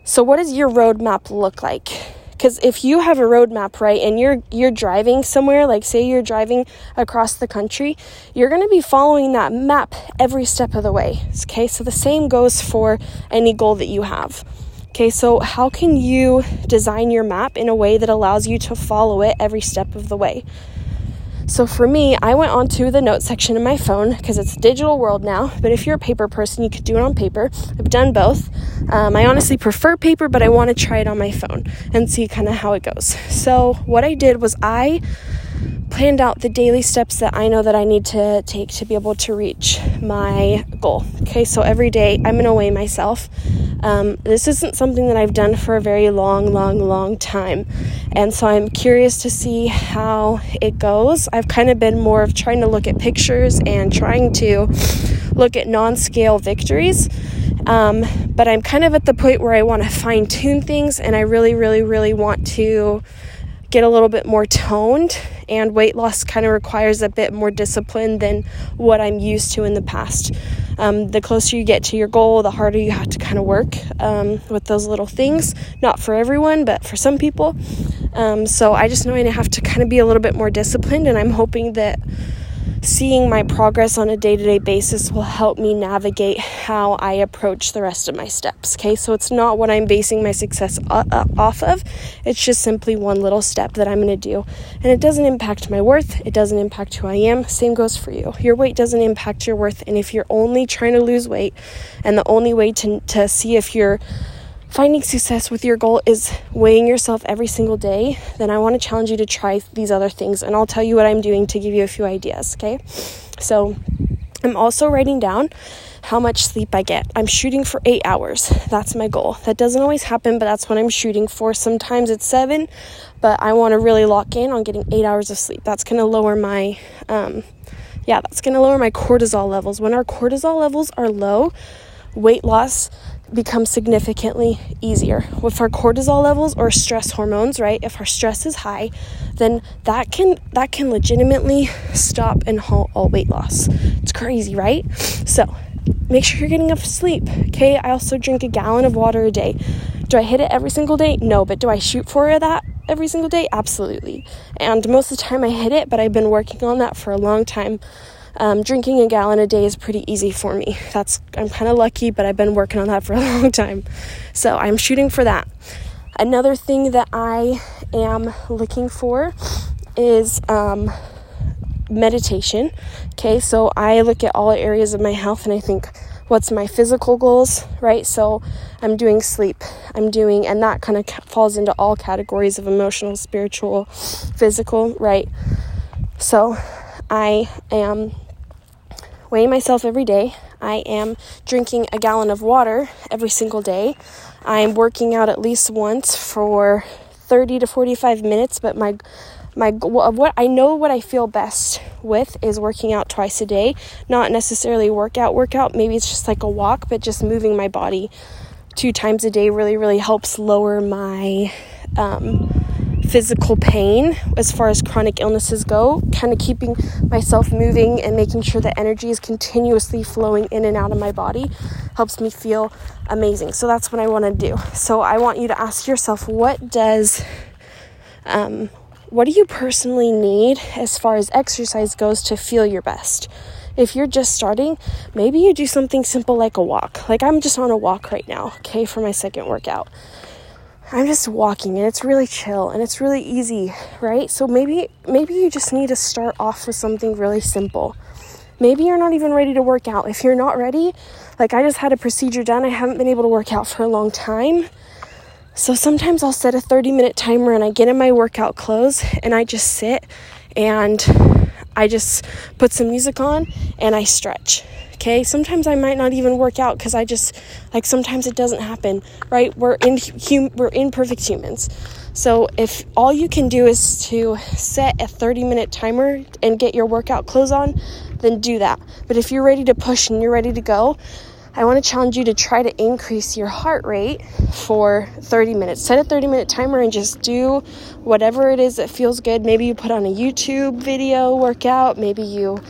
So 0.05 0.23
what 0.23 0.37
does 0.37 0.53
your 0.53 0.69
roadmap 0.69 1.31
look 1.31 1.63
like? 1.63 1.89
Because 2.37 2.59
if 2.59 2.85
you 2.85 3.01
have 3.01 3.19
a 3.19 3.23
roadmap 3.23 3.81
right 3.81 4.01
and 4.01 4.21
you're 4.21 4.43
you're 4.51 4.71
driving 4.71 5.23
somewhere 5.23 5.67
like 5.67 5.85
say 5.85 6.07
you're 6.07 6.23
driving 6.23 6.67
across 6.97 7.35
the 7.35 7.49
country 7.49 7.97
you're 8.35 8.49
going 8.49 8.63
to 8.63 8.69
be 8.69 8.81
following 8.81 9.33
that 9.33 9.53
map 9.53 9.95
every 10.19 10.45
step 10.45 10.75
of 10.75 10.83
the 10.83 10.93
way 10.93 11.21
okay? 11.43 11.67
So 11.67 11.85
the 11.85 11.93
same 11.93 12.29
goes 12.29 12.61
for 12.61 12.99
any 13.31 13.53
goal 13.53 13.75
that 13.77 13.87
you 13.87 14.03
have 14.03 14.45
okay? 14.91 15.11
So 15.11 15.41
how 15.41 15.71
can 15.71 15.97
you 15.97 16.43
design 16.67 17.11
your 17.11 17.25
map 17.25 17.57
in 17.57 17.69
a 17.69 17.75
way 17.75 17.99
that 17.99 18.09
allows 18.09 18.47
you 18.47 18.59
to 18.61 18.77
follow 18.77 19.23
it 19.23 19.37
every 19.41 19.61
step 19.61 19.95
of 19.95 20.09
the 20.09 20.17
way 20.17 20.45
so 21.47 21.67
for 21.67 21.87
me, 21.87 22.17
I 22.21 22.35
went 22.35 22.51
onto 22.51 22.91
the 22.91 23.01
notes 23.01 23.27
section 23.27 23.57
of 23.57 23.63
my 23.63 23.77
phone 23.77 24.17
because 24.17 24.39
it's 24.39 24.57
a 24.57 24.61
digital 24.61 24.99
world 24.99 25.25
now. 25.25 25.53
But 25.61 25.73
if 25.73 25.87
you're 25.87 25.97
a 25.97 25.99
paper 25.99 26.29
person, 26.29 26.65
you 26.65 26.71
could 26.71 26.85
do 26.85 26.97
it 26.97 27.03
on 27.03 27.15
paper. 27.15 27.51
I've 27.79 27.91
done 27.91 28.13
both. 28.13 28.51
Um, 28.91 29.17
I 29.17 29.27
honestly 29.27 29.57
prefer 29.57 29.97
paper, 29.97 30.29
but 30.29 30.43
I 30.43 30.49
want 30.49 30.69
to 30.69 30.75
try 30.75 30.99
it 30.99 31.07
on 31.07 31.19
my 31.19 31.31
phone 31.31 31.65
and 31.93 32.11
see 32.11 32.27
kind 32.29 32.49
of 32.49 32.55
how 32.55 32.73
it 32.73 32.83
goes. 32.83 33.17
So 33.31 33.75
what 33.87 34.05
I 34.05 34.15
did 34.15 34.41
was 34.41 34.57
I 34.63 35.01
planned 35.97 36.21
out 36.21 36.41
the 36.41 36.49
daily 36.51 36.83
steps 36.83 37.21
that 37.21 37.35
I 37.35 37.49
know 37.49 37.63
that 37.63 37.75
I 37.75 37.85
need 37.85 38.05
to 38.07 38.43
take 38.43 38.69
to 38.69 38.85
be 38.85 38.95
able 38.95 39.15
to 39.15 39.35
reach 39.35 39.81
my 40.03 40.63
goal. 40.79 41.07
Okay, 41.23 41.43
so 41.43 41.63
every 41.63 41.89
day 41.89 42.21
I'm 42.23 42.39
to 42.39 42.53
weigh 42.53 42.71
myself. 42.71 43.31
Um, 43.83 44.17
this 44.17 44.47
isn't 44.47 44.77
something 44.77 45.09
that 45.09 45.17
I've 45.17 45.33
done 45.33 45.57
for 45.57 45.75
a 45.75 45.81
very 45.81 46.11
long, 46.11 46.53
long, 46.53 46.81
long 46.81 47.17
time. 47.17 47.65
And 48.13 48.35
so 48.35 48.47
I'm 48.47 48.69
curious 48.69 49.23
to 49.23 49.31
see 49.31 49.69
how 49.69 50.41
it 50.61 50.79
goes. 50.79 51.31
I've 51.33 51.49
kind 51.49 51.71
of 51.71 51.79
been 51.79 51.99
more 51.99 52.23
of 52.23 52.35
trying 52.35 52.61
to 52.61 52.67
look 52.67 52.87
at 52.87 52.99
pictures 52.99 53.59
and 53.65 53.91
trying 53.91 54.35
to 54.35 54.69
look 55.33 55.57
at 55.57 55.67
non 55.67 55.97
scale 55.97 56.39
victories. 56.39 57.09
Um, 57.67 58.05
but 58.29 58.47
I'm 58.47 58.61
kind 58.61 58.85
of 58.85 58.95
at 58.95 59.07
the 59.07 59.15
point 59.15 59.41
where 59.41 59.55
I 59.55 59.63
want 59.63 59.83
to 59.83 59.89
fine 59.89 60.27
tune 60.27 60.61
things 60.61 61.01
and 61.01 61.17
I 61.17 61.21
really, 61.21 61.55
really, 61.55 61.81
really 61.81 62.13
want 62.13 62.47
to 62.49 63.03
get 63.71 63.83
a 63.83 63.89
little 63.89 64.11
bit 64.11 64.27
more 64.27 64.45
toned 64.45 65.19
and 65.49 65.75
weight 65.75 65.97
loss 65.97 66.25
kind 66.25 66.47
of 66.47 66.53
requires 66.53 67.03
a 67.03 67.09
bit 67.09 67.33
more 67.33 67.51
discipline 67.51 68.19
than 68.19 68.43
what 68.77 69.01
I'm 69.01 69.19
used 69.19 69.53
to 69.53 69.65
in 69.65 69.75
the 69.75 69.83
past. 69.83 70.35
Um, 70.79 71.09
the 71.09 71.21
closer 71.21 71.57
you 71.57 71.65
get 71.65 71.85
to 71.85 71.97
your 71.97 72.09
goal, 72.09 72.43
the 72.43 72.51
harder 72.51 72.79
you 72.79 72.91
have 72.91 73.09
to 73.09 73.19
kind 73.19 73.39
of 73.39 73.45
work 73.45 73.77
um, 74.01 74.41
with 74.51 74.65
those 74.65 74.87
little 74.87 75.07
things. 75.07 75.55
Not 75.81 75.99
for 76.01 76.15
everyone, 76.15 76.65
but 76.65 76.85
for 76.85 76.97
some 76.97 77.19
people. 77.19 77.57
Um, 78.13 78.47
so 78.47 78.75
I 78.75 78.89
just 78.89 79.07
know 79.07 79.15
I 79.15 79.23
have 79.25 79.49
to 79.51 79.61
kind 79.61 79.83
of 79.83 79.89
be 79.89 79.99
a 79.99 80.07
little 80.07 80.23
bit 80.23 80.35
more 80.35 80.51
disciplined, 80.51 81.07
and 81.09 81.17
I'm 81.17 81.31
hoping 81.31 81.75
that 81.75 81.99
seeing 82.83 83.29
my 83.29 83.43
progress 83.43 83.99
on 83.99 84.09
a 84.09 84.17
day 84.17 84.37
to 84.37 84.45
day 84.45 84.59
basis 84.59 85.11
will 85.11 85.23
help 85.23 85.59
me 85.59 85.75
navigate 85.75 86.39
how 86.39 86.93
I 86.95 87.15
approach 87.15 87.73
the 87.73 87.83
rest 87.83 88.09
of 88.09 88.15
my 88.15 88.29
steps. 88.29 88.77
Okay, 88.77 88.95
so 88.95 89.13
it's 89.13 89.31
not 89.31 89.59
what 89.59 89.71
I'm 89.71 89.87
basing 89.87 90.23
my 90.23 90.33
success 90.33 90.79
uh, 90.91 91.05
uh, 91.11 91.25
off 91.37 91.63
of, 91.63 91.83
it's 92.25 92.43
just 92.43 92.63
simply 92.63 92.97
one 92.97 93.21
little 93.21 93.43
step 93.43 93.73
that 93.75 93.89
I'm 93.89 94.01
going 94.01 94.09
to 94.09 94.17
do. 94.17 94.45
And 94.75 94.87
it 94.87 95.01
doesn't 95.01 95.25
impact 95.25 95.71
my 95.71 95.81
worth, 95.81 96.21
it 96.27 96.35
doesn't 96.35 96.59
impact 96.59 96.95
who 96.95 97.07
I 97.07 97.17
am. 97.17 97.45
Same 97.45 97.75
goes 97.75 97.97
for 97.97 98.11
you. 98.11 98.33
Your 98.41 98.55
weight 98.55 98.77
doesn't 98.77 99.01
impact 99.01 99.47
your 99.47 99.57
worth, 99.57 99.83
and 99.87 99.97
if 99.97 100.15
you're 100.15 100.27
only 100.31 100.67
trying 100.67 100.95
to 100.95 101.01
lose 101.01 101.29
weight, 101.29 101.55
and 102.05 102.17
the 102.17 102.29
only 102.29 102.55
way 102.55 102.73
to, 102.73 103.01
to 103.01 103.29
see 103.29 103.57
if 103.57 103.75
you're 103.75 103.99
finding 104.77 105.01
success 105.01 105.51
with 105.51 105.65
your 105.65 105.79
goal 105.79 106.03
is 106.05 106.31
weighing 106.53 106.87
yourself 106.87 107.25
every 107.25 107.47
single 107.47 107.79
day, 107.79 108.19
then 108.37 108.51
I 108.51 108.59
want 108.59 108.79
to 108.79 108.89
challenge 108.89 109.11
you 109.11 109.17
to 109.17 109.25
try 109.25 109.63
these 109.73 109.91
other 109.91 110.11
things. 110.11 110.43
And 110.43 110.55
I'll 110.55 110.67
tell 110.67 110.83
you 110.83 110.97
what 110.97 111.07
I'm 111.07 111.23
doing 111.23 111.47
to 111.47 111.59
give 111.59 111.73
you 111.73 111.83
a 111.83 111.89
few 111.89 112.05
ideas, 112.05 112.55
okay? 112.57 112.79
So 113.41 113.75
I'm 114.45 114.55
also 114.55 114.89
writing 114.89 115.19
down 115.19 115.49
how 116.03 116.21
much 116.21 116.45
sleep 116.45 116.75
I 116.75 116.83
get. 116.83 117.11
I'm 117.17 117.25
shooting 117.25 117.65
for 117.65 117.81
eight 117.87 118.03
hours. 118.05 118.53
That's 118.69 118.95
my 118.95 119.09
goal. 119.09 119.39
That 119.47 119.57
doesn't 119.57 119.81
always 119.81 120.03
happen, 120.03 120.39
but 120.39 120.45
that's 120.45 120.69
what 120.69 120.77
I'm 120.77 120.91
shooting 120.91 121.27
for. 121.27 121.55
Sometimes 121.55 122.11
it's 122.11 122.27
seven, 122.27 122.69
but 123.23 123.43
I 123.43 123.55
want 123.55 123.73
to 123.73 123.79
really 123.79 124.05
lock 124.05 124.37
in 124.37 124.51
on 124.51 124.63
getting 124.63 124.85
eight 124.93 125.07
hours 125.07 125.31
of 125.31 125.39
sleep. 125.39 125.65
That's 125.65 125.85
going 125.85 126.01
to 126.01 126.05
lower 126.05 126.37
my, 126.37 126.79
um, 127.09 127.45
yeah, 128.07 128.21
that's 128.21 128.43
going 128.43 128.53
to 128.53 128.61
lower 128.61 128.77
my 128.77 128.91
cortisol 128.91 129.49
levels. 129.49 129.81
When 129.81 129.95
our 129.95 130.05
cortisol 130.05 130.61
levels 130.61 130.91
are 130.99 131.09
low, 131.09 131.55
weight 132.15 132.45
loss 132.45 132.91
becomes 133.33 133.71
significantly 133.71 134.59
easier. 134.81 135.25
With 135.43 135.61
our 135.61 135.69
cortisol 135.69 136.23
levels 136.23 136.55
or 136.57 136.71
stress 136.71 137.13
hormones, 137.13 137.59
right? 137.61 137.81
If 137.83 137.99
our 137.99 138.07
stress 138.07 138.47
is 138.47 138.57
high, 138.57 138.91
then 139.35 139.63
that 139.85 140.11
can 140.11 140.39
that 140.53 140.73
can 140.73 140.91
legitimately 140.91 141.67
stop 141.93 142.43
and 142.47 142.61
halt 142.61 142.91
all 142.95 143.09
weight 143.09 143.29
loss. 143.29 143.69
It's 144.03 144.13
crazy, 144.13 144.55
right? 144.55 144.85
So, 145.27 145.55
make 146.09 146.25
sure 146.25 146.41
you're 146.41 146.49
getting 146.49 146.67
enough 146.67 146.85
sleep. 146.85 147.25
Okay? 147.49 147.77
I 147.77 147.91
also 147.91 148.19
drink 148.19 148.43
a 148.43 148.49
gallon 148.49 148.85
of 148.85 148.95
water 148.95 149.25
a 149.25 149.31
day. 149.31 149.57
Do 150.09 150.19
I 150.19 150.23
hit 150.23 150.41
it 150.41 150.51
every 150.51 150.71
single 150.71 150.97
day? 150.97 151.17
No, 151.21 151.45
but 151.45 151.59
do 151.59 151.69
I 151.69 151.79
shoot 151.79 152.09
for 152.09 152.39
that 152.39 152.65
every 152.89 153.09
single 153.09 153.29
day? 153.29 153.49
Absolutely. 153.51 154.25
And 154.59 154.89
most 154.89 155.11
of 155.11 155.19
the 155.19 155.23
time 155.23 155.43
I 155.43 155.51
hit 155.51 155.73
it, 155.73 155.89
but 155.89 155.99
I've 155.99 156.13
been 156.13 156.31
working 156.31 156.63
on 156.63 156.79
that 156.79 156.97
for 156.97 157.13
a 157.13 157.17
long 157.17 157.45
time. 157.45 157.81
Um, 158.39 158.63
drinking 158.63 159.01
a 159.01 159.07
gallon 159.07 159.39
a 159.39 159.47
day 159.47 159.65
is 159.65 159.77
pretty 159.77 160.05
easy 160.11 160.31
for 160.31 160.55
me. 160.55 160.77
That's 160.93 161.21
I'm 161.37 161.49
kind 161.49 161.71
of 161.71 161.79
lucky, 161.79 162.11
but 162.11 162.27
I've 162.27 162.37
been 162.37 162.55
working 162.55 162.81
on 162.81 162.89
that 162.89 163.03
for 163.05 163.15
a 163.15 163.21
long 163.21 163.51
time. 163.51 163.85
So 164.33 164.57
I'm 164.57 164.77
shooting 164.77 165.09
for 165.09 165.25
that. 165.25 165.49
Another 166.19 166.57
thing 166.57 166.91
that 166.93 167.09
I 167.13 167.61
am 167.93 168.33
looking 168.49 168.89
for 168.89 169.35
is 169.97 170.41
um, 170.49 170.91
meditation. 171.91 172.71
Okay, 173.13 173.41
so 173.41 173.71
I 173.77 174.01
look 174.03 174.23
at 174.23 174.33
all 174.35 174.51
areas 174.51 174.95
of 174.95 175.01
my 175.01 175.13
health 175.13 175.45
and 175.45 175.53
I 175.53 175.61
think, 175.61 175.89
what's 176.29 176.51
my 176.51 176.67
physical 176.67 177.17
goals, 177.17 177.65
right? 177.81 178.05
So 178.07 178.43
I'm 178.83 178.97
doing 178.97 179.21
sleep, 179.21 179.63
I'm 179.95 180.11
doing, 180.11 180.47
and 180.47 180.63
that 180.63 180.81
kind 180.81 180.99
of 180.99 181.07
falls 181.25 181.57
into 181.57 181.75
all 181.79 181.97
categories 181.97 182.59
of 182.59 182.67
emotional, 182.67 183.17
spiritual, 183.17 183.85
physical, 183.85 184.95
right? 184.95 185.29
So 186.19 186.57
I 187.11 187.49
am 187.71 188.13
weighing 189.31 189.51
myself 189.51 189.85
every 189.85 190.05
day. 190.05 190.35
I 190.61 190.77
am 190.87 191.17
drinking 191.45 191.87
a 191.93 191.99
gallon 191.99 192.31
of 192.31 192.43
water 192.43 192.89
every 193.11 193.29
single 193.29 193.63
day. 193.63 193.97
I'm 194.45 194.75
working 194.75 195.15
out 195.15 195.29
at 195.29 195.41
least 195.41 195.71
once 195.71 196.17
for 196.17 196.85
30 197.13 197.61
to 197.61 197.67
45 197.67 198.23
minutes, 198.23 198.59
but 198.59 198.77
my 198.77 198.99
my 199.57 199.71
what 199.71 200.35
I 200.37 200.47
know 200.47 200.75
what 200.75 200.91
I 200.91 201.01
feel 201.01 201.27
best 201.27 201.81
with 202.03 202.37
is 202.43 202.61
working 202.61 202.93
out 202.93 203.09
twice 203.09 203.41
a 203.41 203.47
day, 203.47 203.75
not 204.09 204.31
necessarily 204.31 204.91
workout 204.91 205.35
workout, 205.35 205.75
maybe 205.75 205.97
it's 205.97 206.09
just 206.09 206.29
like 206.29 206.43
a 206.43 206.49
walk, 206.49 206.89
but 206.89 207.01
just 207.01 207.23
moving 207.23 207.57
my 207.57 207.69
body 207.69 208.11
two 208.75 208.93
times 208.93 209.25
a 209.25 209.31
day 209.31 209.49
really 209.49 209.77
really 209.79 209.99
helps 209.99 210.39
lower 210.39 210.83
my 210.83 211.51
um, 211.97 212.66
physical 213.03 213.57
pain 213.57 214.17
as 214.37 214.51
far 214.53 214.69
as 214.69 214.83
chronic 214.83 215.21
illnesses 215.21 215.65
go, 215.65 216.03
kind 216.13 216.33
of 216.33 216.39
keeping 216.39 216.77
myself 217.09 217.53
moving 217.53 218.01
and 218.01 218.17
making 218.17 218.43
sure 218.43 218.61
that 218.61 218.79
energy 218.79 219.11
is 219.11 219.21
continuously 219.21 220.03
flowing 220.03 220.47
in 220.51 220.65
and 220.65 220.77
out 220.77 220.93
of 220.93 220.99
my 220.99 221.13
body 221.13 221.51
helps 221.97 222.21
me 222.21 222.31
feel 222.31 222.73
amazing. 223.09 223.53
So 223.53 223.67
that's 223.67 223.93
what 223.93 224.01
I 224.01 224.07
want 224.07 224.25
to 224.25 224.33
do. 224.33 224.57
So 224.75 225.01
I 225.01 225.19
want 225.19 225.39
you 225.39 225.49
to 225.49 225.61
ask 225.61 225.87
yourself 225.87 226.29
what 226.29 226.71
does 226.71 227.25
um, 228.25 228.69
what 229.09 229.27
do 229.27 229.31
you 229.31 229.47
personally 229.47 230.11
need 230.11 230.59
as 230.77 230.99
far 230.99 231.17
as 231.17 231.31
exercise 231.33 231.95
goes 231.95 232.23
to 232.23 232.37
feel 232.37 232.67
your 232.67 232.83
best? 232.83 233.29
If 233.77 233.95
you're 233.95 234.07
just 234.07 234.35
starting, 234.35 234.79
maybe 235.15 235.39
you 235.39 235.55
do 235.55 235.67
something 235.67 236.03
simple 236.03 236.37
like 236.37 236.57
a 236.57 236.63
walk. 236.63 237.09
Like 237.09 237.23
I'm 237.23 237.41
just 237.41 237.59
on 237.59 237.71
a 237.71 237.77
walk 237.77 238.11
right 238.11 238.27
now, 238.27 238.55
okay, 238.59 238.85
for 238.85 239.01
my 239.01 239.13
second 239.13 239.47
workout. 239.47 239.89
I'm 240.93 241.07
just 241.07 241.27
walking 241.27 241.77
and 241.79 241.87
it's 241.87 242.05
really 242.05 242.29
chill 242.29 242.71
and 242.71 242.81
it's 242.81 243.01
really 243.01 243.21
easy, 243.21 243.75
right? 244.01 244.31
So 244.31 244.47
maybe 244.47 244.89
maybe 245.09 245.35
you 245.35 245.51
just 245.51 245.73
need 245.73 245.89
to 245.89 245.97
start 245.97 246.37
off 246.39 246.69
with 246.69 246.77
something 246.77 247.17
really 247.17 247.41
simple. 247.41 247.97
Maybe 248.61 248.85
you're 248.85 248.97
not 248.97 249.13
even 249.13 249.33
ready 249.33 249.53
to 249.55 249.63
work 249.63 249.89
out. 249.89 250.09
If 250.09 250.23
you're 250.23 250.37
not 250.37 250.57
ready, 250.57 250.93
like 251.41 251.53
I 251.53 251.63
just 251.65 251.79
had 251.79 251.93
a 251.93 251.97
procedure 251.97 252.45
done, 252.45 252.65
I 252.65 252.69
haven't 252.69 252.99
been 252.99 253.09
able 253.09 253.23
to 253.23 253.29
work 253.29 253.53
out 253.53 253.67
for 253.67 253.83
a 253.83 253.89
long 253.89 254.13
time. 254.13 254.69
So 255.55 255.75
sometimes 255.75 256.23
I'll 256.23 256.33
set 256.33 256.55
a 256.55 256.61
30 256.61 256.93
minute 256.93 257.17
timer 257.17 257.53
and 257.53 257.65
I 257.65 257.73
get 257.73 257.89
in 257.89 257.99
my 257.99 258.13
workout 258.13 258.55
clothes 258.55 259.05
and 259.25 259.35
I 259.35 259.43
just 259.43 259.67
sit 259.67 260.05
and 260.57 261.05
I 261.77 261.89
just 261.89 262.25
put 262.59 262.73
some 262.73 262.89
music 262.89 263.21
on 263.21 263.47
and 263.79 263.95
I 263.95 264.05
stretch. 264.05 264.65
Okay, 264.95 265.23
sometimes 265.23 265.67
I 265.67 265.75
might 265.75 265.99
not 265.99 266.15
even 266.15 266.39
work 266.39 266.59
out 266.59 266.79
because 266.79 266.95
I 266.95 267.05
just 267.05 267.39
like 267.75 267.85
sometimes 267.85 268.27
it 268.27 268.35
doesn't 268.35 268.63
happen, 268.63 269.03
right? 269.29 269.57
We're 269.57 269.75
in 269.75 269.99
hum- 269.99 270.51
we're 270.57 270.71
imperfect 270.73 271.29
humans. 271.29 271.69
So 272.15 272.49
if 272.57 272.85
all 272.97 273.13
you 273.13 273.29
can 273.29 273.51
do 273.51 273.67
is 273.67 274.09
to 274.09 274.39
set 274.39 275.01
a 275.03 275.07
30 275.07 275.45
minute 275.45 275.71
timer 275.71 276.25
and 276.43 276.59
get 276.59 276.75
your 276.75 276.87
workout 276.87 277.27
clothes 277.27 277.53
on, 277.53 277.79
then 278.21 278.41
do 278.41 278.59
that. 278.59 278.81
But 279.07 279.19
if 279.19 279.31
you're 279.31 279.45
ready 279.45 279.65
to 279.65 279.75
push 279.75 280.09
and 280.09 280.23
you're 280.23 280.33
ready 280.33 280.53
to 280.55 280.63
go, 280.63 280.97
I 281.59 281.65
want 281.65 281.83
to 281.83 281.91
challenge 281.91 282.19
you 282.19 282.25
to 282.25 282.35
try 282.35 282.63
to 282.63 282.83
increase 282.83 283.35
your 283.35 283.47
heart 283.47 283.87
rate 283.87 284.23
for 284.53 285.09
30 285.23 285.55
minutes. 285.55 285.81
Set 285.81 285.99
a 285.99 286.05
30 286.05 286.27
minute 286.27 286.51
timer 286.51 286.81
and 286.81 286.93
just 286.93 287.23
do 287.23 287.61
whatever 288.05 288.51
it 288.51 288.61
is 288.61 288.77
that 288.77 288.91
feels 288.91 289.21
good. 289.21 289.43
Maybe 289.43 289.65
you 289.65 289.75
put 289.75 289.91
on 289.91 290.05
a 290.05 290.15
YouTube 290.15 290.83
video 290.83 291.35
workout, 291.35 291.97
maybe 291.97 292.23
you 292.23 292.61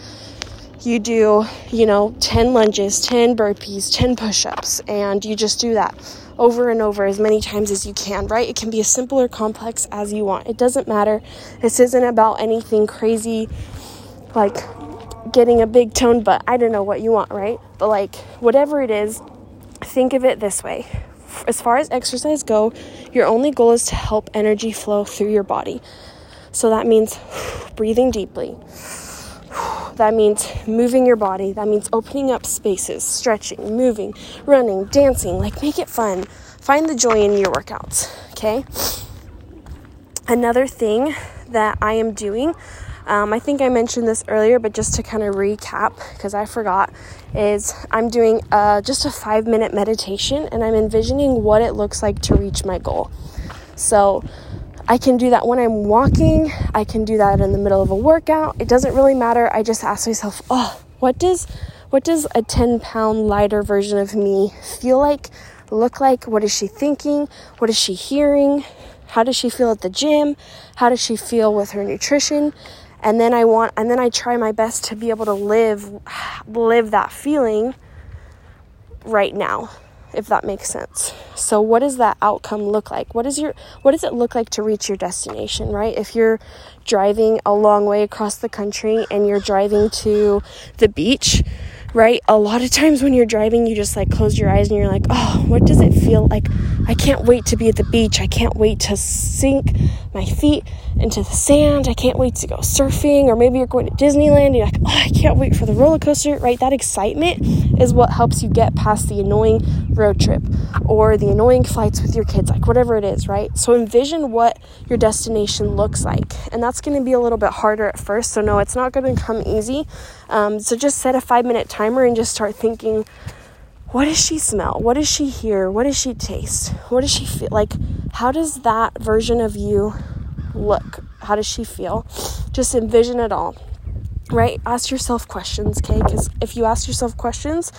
you 0.83 1.01
do, 1.01 1.45
you 1.73 1.85
know, 1.85 2.15
10 2.21 2.55
lunges, 2.55 3.01
10 3.01 3.35
burpees, 3.35 3.93
10 3.93 4.15
push-ups 4.15 4.79
and 4.87 5.25
you 5.25 5.35
just 5.35 5.59
do 5.59 5.75
that 5.75 5.97
over 6.39 6.71
and 6.71 6.81
over 6.81 7.05
as 7.05 7.19
many 7.19 7.41
times 7.41 7.73
as 7.73 7.85
you 7.85 7.93
can, 7.95 8.29
right? 8.29 8.49
It 8.49 8.55
can 8.55 8.71
be 8.71 8.79
as 8.79 8.87
simple 8.87 9.19
or 9.19 9.27
complex 9.27 9.89
as 9.91 10.13
you 10.13 10.25
want. 10.25 10.47
It 10.47 10.57
doesn't 10.57 10.87
matter. 10.87 11.23
This 11.61 11.81
isn't 11.81 12.05
about 12.05 12.35
anything 12.35 12.87
crazy 12.87 13.49
like 14.33 14.59
getting 15.33 15.61
a 15.61 15.67
big 15.67 15.95
tone 15.95 16.23
butt. 16.23 16.43
I 16.47 16.57
don't 16.57 16.73
know 16.73 16.83
what 16.83 17.01
you 17.01 17.13
want, 17.13 17.31
right? 17.31 17.59
But 17.79 17.89
like 17.89 18.15
whatever 18.41 18.83
it 18.83 18.91
is, 18.91 19.21
think 19.81 20.13
of 20.13 20.25
it 20.25 20.41
this 20.41 20.63
way. 20.63 20.87
As 21.47 21.61
far 21.61 21.77
as 21.77 21.91
exercise 21.91 22.43
go, 22.43 22.73
your 23.13 23.27
only 23.27 23.51
goal 23.51 23.73
is 23.73 23.85
to 23.87 23.95
help 23.95 24.31
energy 24.33 24.73
flow 24.73 25.05
through 25.05 25.33
your 25.33 25.43
body. 25.43 25.83
So 26.53 26.71
that 26.71 26.87
means 26.87 27.19
breathing 27.77 28.11
deeply. 28.11 28.57
That 29.97 30.13
means 30.15 30.51
moving 30.67 31.07
your 31.07 31.17
body. 31.17 31.53
That 31.53 31.69
means 31.69 31.89
opening 31.93 32.31
up 32.31 32.45
spaces, 32.47 33.03
stretching, 33.05 33.77
moving, 33.77 34.15
running, 34.45 34.87
dancing. 34.87 35.39
Like 35.39 35.63
make 35.63 35.79
it 35.79 35.89
fun. 35.89 36.25
Find 36.25 36.89
the 36.89 36.95
joy 36.95 37.23
in 37.23 37.39
your 37.39 37.53
workouts, 37.53 38.11
okay? 38.33 38.65
Another 40.29 40.67
thing 40.67 41.15
that 41.49 41.79
I 41.81 41.93
am 41.93 42.13
doing 42.13 42.55
um, 43.07 43.33
I 43.33 43.39
think 43.39 43.61
I 43.61 43.69
mentioned 43.69 44.09
this 44.09 44.25
earlier, 44.29 44.59
but 44.59 44.75
just 44.75 44.95
to 44.95 45.03
kind 45.03 45.23
of 45.23 45.37
recap, 45.37 45.97
because 46.15 46.35
I 46.35 46.45
forgot, 46.45 46.93
is 47.35 47.73
I'm 47.91 48.09
doing 48.09 48.41
uh, 48.51 48.81
just 48.81 49.05
a 49.05 49.11
five 49.11 49.47
minute 49.47 49.73
meditation 49.73 50.49
and 50.51 50.65
I'm 50.65 50.75
envisioning 50.75 51.43
what 51.43 51.63
it 51.63 51.73
looks 51.73 52.03
like 52.03 52.21
to 52.23 52.35
reach 52.35 52.65
my 52.65 52.79
goal. 52.79 53.11
So 53.77 54.25
I 54.89 54.99
can 54.99 55.17
do 55.17 55.31
that 55.31 55.47
when 55.47 55.59
I'm 55.59 55.85
walking, 55.85 56.53
I 56.75 56.85
can 56.85 57.05
do 57.05 57.17
that 57.19 57.41
in 57.41 57.53
the 57.53 57.59
middle 57.59 57.83
of 57.83 57.91
a 57.91 57.97
workout. 57.97 58.57
It 58.61 58.69
doesn't 58.69 58.95
really 58.95 59.15
matter. 59.15 59.53
I 59.53 59.63
just 59.63 59.85
ask 59.85 60.07
myself, 60.07 60.43
oh, 60.51 60.81
what 60.99 61.19
does 61.19 61.47
what 61.91 62.03
does 62.03 62.27
a 62.35 62.43
10 62.43 62.81
pound 62.81 63.29
lighter 63.29 63.63
version 63.63 63.99
of 63.99 64.15
me 64.15 64.53
feel 64.81 64.99
like, 64.99 65.31
look 65.71 66.01
like? 66.01 66.25
What 66.25 66.43
is 66.43 66.53
she 66.53 66.67
thinking? 66.67 67.29
What 67.59 67.71
is 67.71 67.79
she 67.79 67.95
hearing? 67.95 68.65
How 69.09 69.23
does 69.23 69.37
she 69.37 69.49
feel 69.49 69.71
at 69.71 69.83
the 69.83 69.91
gym? 69.91 70.37
How 70.77 70.89
does 70.89 71.01
she 71.01 71.17
feel 71.17 71.55
with 71.55 71.71
her 71.71 71.85
nutrition? 71.85 72.53
And 73.03 73.21
then 73.21 73.35
I 73.35 73.45
want 73.45 73.73
and 73.77 73.91
then 73.91 73.99
I 73.99 74.09
try 74.09 74.37
my 74.37 74.53
best 74.53 74.85
to 74.85 74.97
be 74.97 75.11
able 75.11 75.25
to 75.27 75.35
live 75.35 75.91
live 76.47 76.91
that 76.91 77.13
feeling 77.13 77.75
right 79.05 79.35
now 79.35 79.71
if 80.17 80.27
that 80.29 80.45
makes 80.45 80.71
sense. 80.71 81.13
So 81.35 81.61
what 81.61 81.81
does 81.81 81.99
that 81.99 82.17
outcome 82.23 82.63
look 82.63 82.91
like? 82.91 83.15
What 83.15 83.27
is 83.27 83.39
your 83.39 83.55
what 83.83 83.93
does 83.93 84.03
it 84.03 84.15
look 84.15 84.35
like 84.35 84.51
to 84.51 84.63
reach 84.63 84.89
your 84.89 84.97
destination, 84.97 85.69
right? 85.69 85.97
If 85.97 86.15
you're 86.15 86.41
driving 86.85 87.41
a 87.45 87.53
long 87.53 87.85
way 87.85 88.03
across 88.03 88.37
the 88.37 88.49
country 88.49 89.07
and 89.11 89.27
you're 89.27 89.41
driving 89.41 89.91
to 89.91 90.43
the 90.79 90.89
beach, 90.89 91.43
right? 91.93 92.21
A 92.29 92.39
lot 92.39 92.63
of 92.63 92.71
times 92.71 93.03
when 93.03 93.13
you're 93.13 93.27
driving, 93.27 93.67
you 93.67 93.77
just 93.77 93.97
like 93.97 94.11
close 94.11 94.39
your 94.39 94.49
eyes 94.49 94.71
and 94.71 94.79
you're 94.79 94.89
like, 94.91 95.05
oh, 95.11 95.45
what 95.47 95.65
does 95.65 95.81
it 95.81 95.93
feel 95.93 96.27
like? 96.29 96.49
I 96.89 96.95
can't 96.95 97.25
wait 97.25 97.45
to 97.47 97.57
be 97.57 97.69
at 97.69 97.77
the 97.77 97.85
beach. 97.85 98.21
I 98.21 98.27
can't 98.27 98.57
wait 98.57 98.81
to 98.81 98.97
sink 98.97 99.77
my 100.15 100.25
feet 100.25 100.65
into 100.99 101.23
the 101.23 101.31
sand. 101.31 101.89
I 101.89 101.95
can't 101.95 102.19
wait 102.19 102.35
to 102.37 102.47
go 102.47 102.57
surfing. 102.57 103.25
Or 103.25 103.37
maybe 103.37 103.59
you're 103.59 103.67
going 103.67 103.87
to 103.87 103.93
Disneyland 103.93 104.47
and 104.47 104.57
you're 104.57 104.67
like, 104.67 104.81
oh, 104.85 105.03
I 105.05 105.09
can't 105.11 105.37
wait 105.37 105.55
for 105.55 105.67
the 105.67 105.73
roller 105.73 105.99
coaster, 105.99 106.37
right? 106.39 106.59
That 106.59 106.73
excitement 106.73 107.81
is 107.81 107.93
what 107.93 108.11
helps 108.11 108.43
you 108.43 108.49
get 108.49 108.75
past 108.75 109.09
the 109.09 109.21
annoying 109.21 109.61
road 109.91 110.21
trip 110.21 110.43
or 110.87 111.17
the 111.17 111.29
annoying 111.29 111.65
flights 111.65 112.01
with 112.01 112.15
your 112.15 112.25
kids, 112.25 112.51
like 112.51 112.67
whatever 112.67 112.97
it 112.97 113.05
is, 113.05 113.29
right? 113.29 113.57
So 113.57 113.75
envision 113.75 114.33
what 114.33 114.59
your 114.89 114.99
destination 114.99 115.77
looks 115.77 116.05
like. 116.05 116.33
And 116.53 116.63
that's 116.63 116.81
going 116.81 116.97
to 116.97 117.05
be 117.05 117.13
a 117.13 117.21
little 117.21 117.39
bit 117.39 117.51
harder 117.51 117.87
at 117.87 117.99
first. 117.99 118.33
So, 118.33 118.41
no, 118.41 118.59
it's 118.59 118.77
not 118.77 118.93
going 118.93 119.15
to 119.15 119.21
come 119.21 119.43
easy. 119.47 119.87
Um, 120.29 120.61
so, 120.61 120.77
just 120.77 120.99
set 120.99 121.15
a 121.15 121.21
five 121.21 121.45
minute 121.45 121.69
timer 121.69 122.05
and 122.05 122.17
just 122.17 122.33
start 122.33 122.55
thinking, 122.55 123.05
what 123.89 124.05
does 124.05 124.19
she 124.23 124.39
smell? 124.39 124.79
What 124.81 124.95
does 124.95 125.09
she 125.09 125.29
hear? 125.29 125.71
What 125.71 125.85
does 125.85 125.99
she 125.99 126.13
taste? 126.15 126.73
What 126.89 127.03
does 127.03 127.11
she 127.11 127.25
feel? 127.25 127.49
Like, 127.51 127.73
how 128.15 128.33
does 128.33 128.63
that 128.63 128.99
version 128.99 129.41
of 129.41 129.57
you 129.57 129.95
look? 130.57 131.01
How 131.21 131.37
does 131.37 131.47
she 131.47 131.65
feel? 131.65 132.07
Just 132.53 132.75
envision 132.75 133.21
it 133.21 133.33
all, 133.33 133.57
right? 134.31 134.61
Ask 134.67 134.91
yourself 134.91 135.29
questions, 135.29 135.79
okay? 135.79 136.01
Because 136.03 136.31
if 136.41 136.57
you 136.57 136.65
ask 136.65 136.89
yourself 136.89 137.17
questions, 137.17 137.73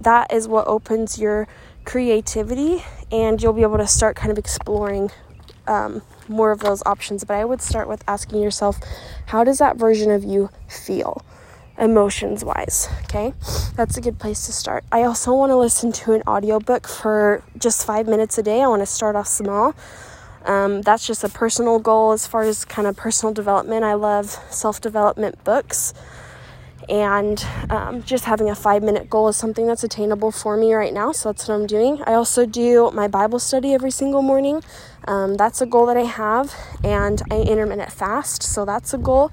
that 0.00 0.32
is 0.32 0.48
what 0.48 0.66
opens 0.66 1.18
your 1.18 1.48
creativity, 1.84 2.84
and 3.10 3.42
you'll 3.42 3.52
be 3.52 3.62
able 3.62 3.78
to 3.78 3.86
start 3.86 4.16
kind 4.16 4.30
of 4.30 4.38
exploring 4.38 5.10
um, 5.66 6.02
more 6.28 6.50
of 6.50 6.60
those 6.60 6.82
options. 6.86 7.24
But 7.24 7.34
I 7.34 7.44
would 7.44 7.62
start 7.62 7.88
with 7.88 8.04
asking 8.06 8.42
yourself, 8.42 8.78
how 9.26 9.44
does 9.44 9.58
that 9.58 9.76
version 9.76 10.10
of 10.10 10.24
you 10.24 10.50
feel? 10.68 11.24
emotions 11.80 12.44
wise 12.44 12.90
okay 13.04 13.32
that's 13.74 13.96
a 13.96 14.02
good 14.02 14.18
place 14.18 14.44
to 14.44 14.52
start 14.52 14.84
i 14.92 15.02
also 15.02 15.32
want 15.32 15.48
to 15.48 15.56
listen 15.56 15.90
to 15.90 16.12
an 16.12 16.22
audiobook 16.26 16.86
for 16.86 17.42
just 17.58 17.86
five 17.86 18.06
minutes 18.06 18.36
a 18.36 18.42
day 18.42 18.60
i 18.60 18.66
want 18.66 18.82
to 18.82 18.86
start 18.86 19.16
off 19.16 19.26
small 19.26 19.74
um, 20.44 20.82
that's 20.82 21.06
just 21.06 21.24
a 21.24 21.28
personal 21.28 21.78
goal 21.78 22.12
as 22.12 22.26
far 22.26 22.42
as 22.42 22.64
kind 22.64 22.88
of 22.88 22.96
personal 22.96 23.32
development. 23.32 23.84
I 23.84 23.94
love 23.94 24.30
self-development 24.50 25.44
books. 25.44 25.94
And 26.88 27.44
um, 27.68 28.02
just 28.02 28.24
having 28.24 28.50
a 28.50 28.54
five 28.54 28.82
minute 28.82 29.08
goal 29.08 29.28
is 29.28 29.36
something 29.36 29.66
that's 29.66 29.84
attainable 29.84 30.32
for 30.32 30.56
me 30.56 30.74
right 30.74 30.92
now 30.92 31.12
so 31.12 31.28
that's 31.28 31.46
what 31.46 31.54
i'm 31.54 31.66
doing. 31.66 32.02
I 32.04 32.14
also 32.14 32.46
do 32.46 32.90
my 32.92 33.06
bible 33.06 33.38
study 33.38 33.74
every 33.74 33.92
single 33.92 34.22
morning. 34.22 34.62
Um, 35.06 35.36
that's 35.36 35.60
a 35.60 35.66
goal 35.66 35.86
that 35.86 35.96
i 35.96 36.02
have 36.02 36.52
and 36.82 37.22
i 37.30 37.42
intermittent 37.42 37.92
fast 37.92 38.42
so 38.42 38.64
that's 38.64 38.92
a 38.92 38.98
goal. 38.98 39.30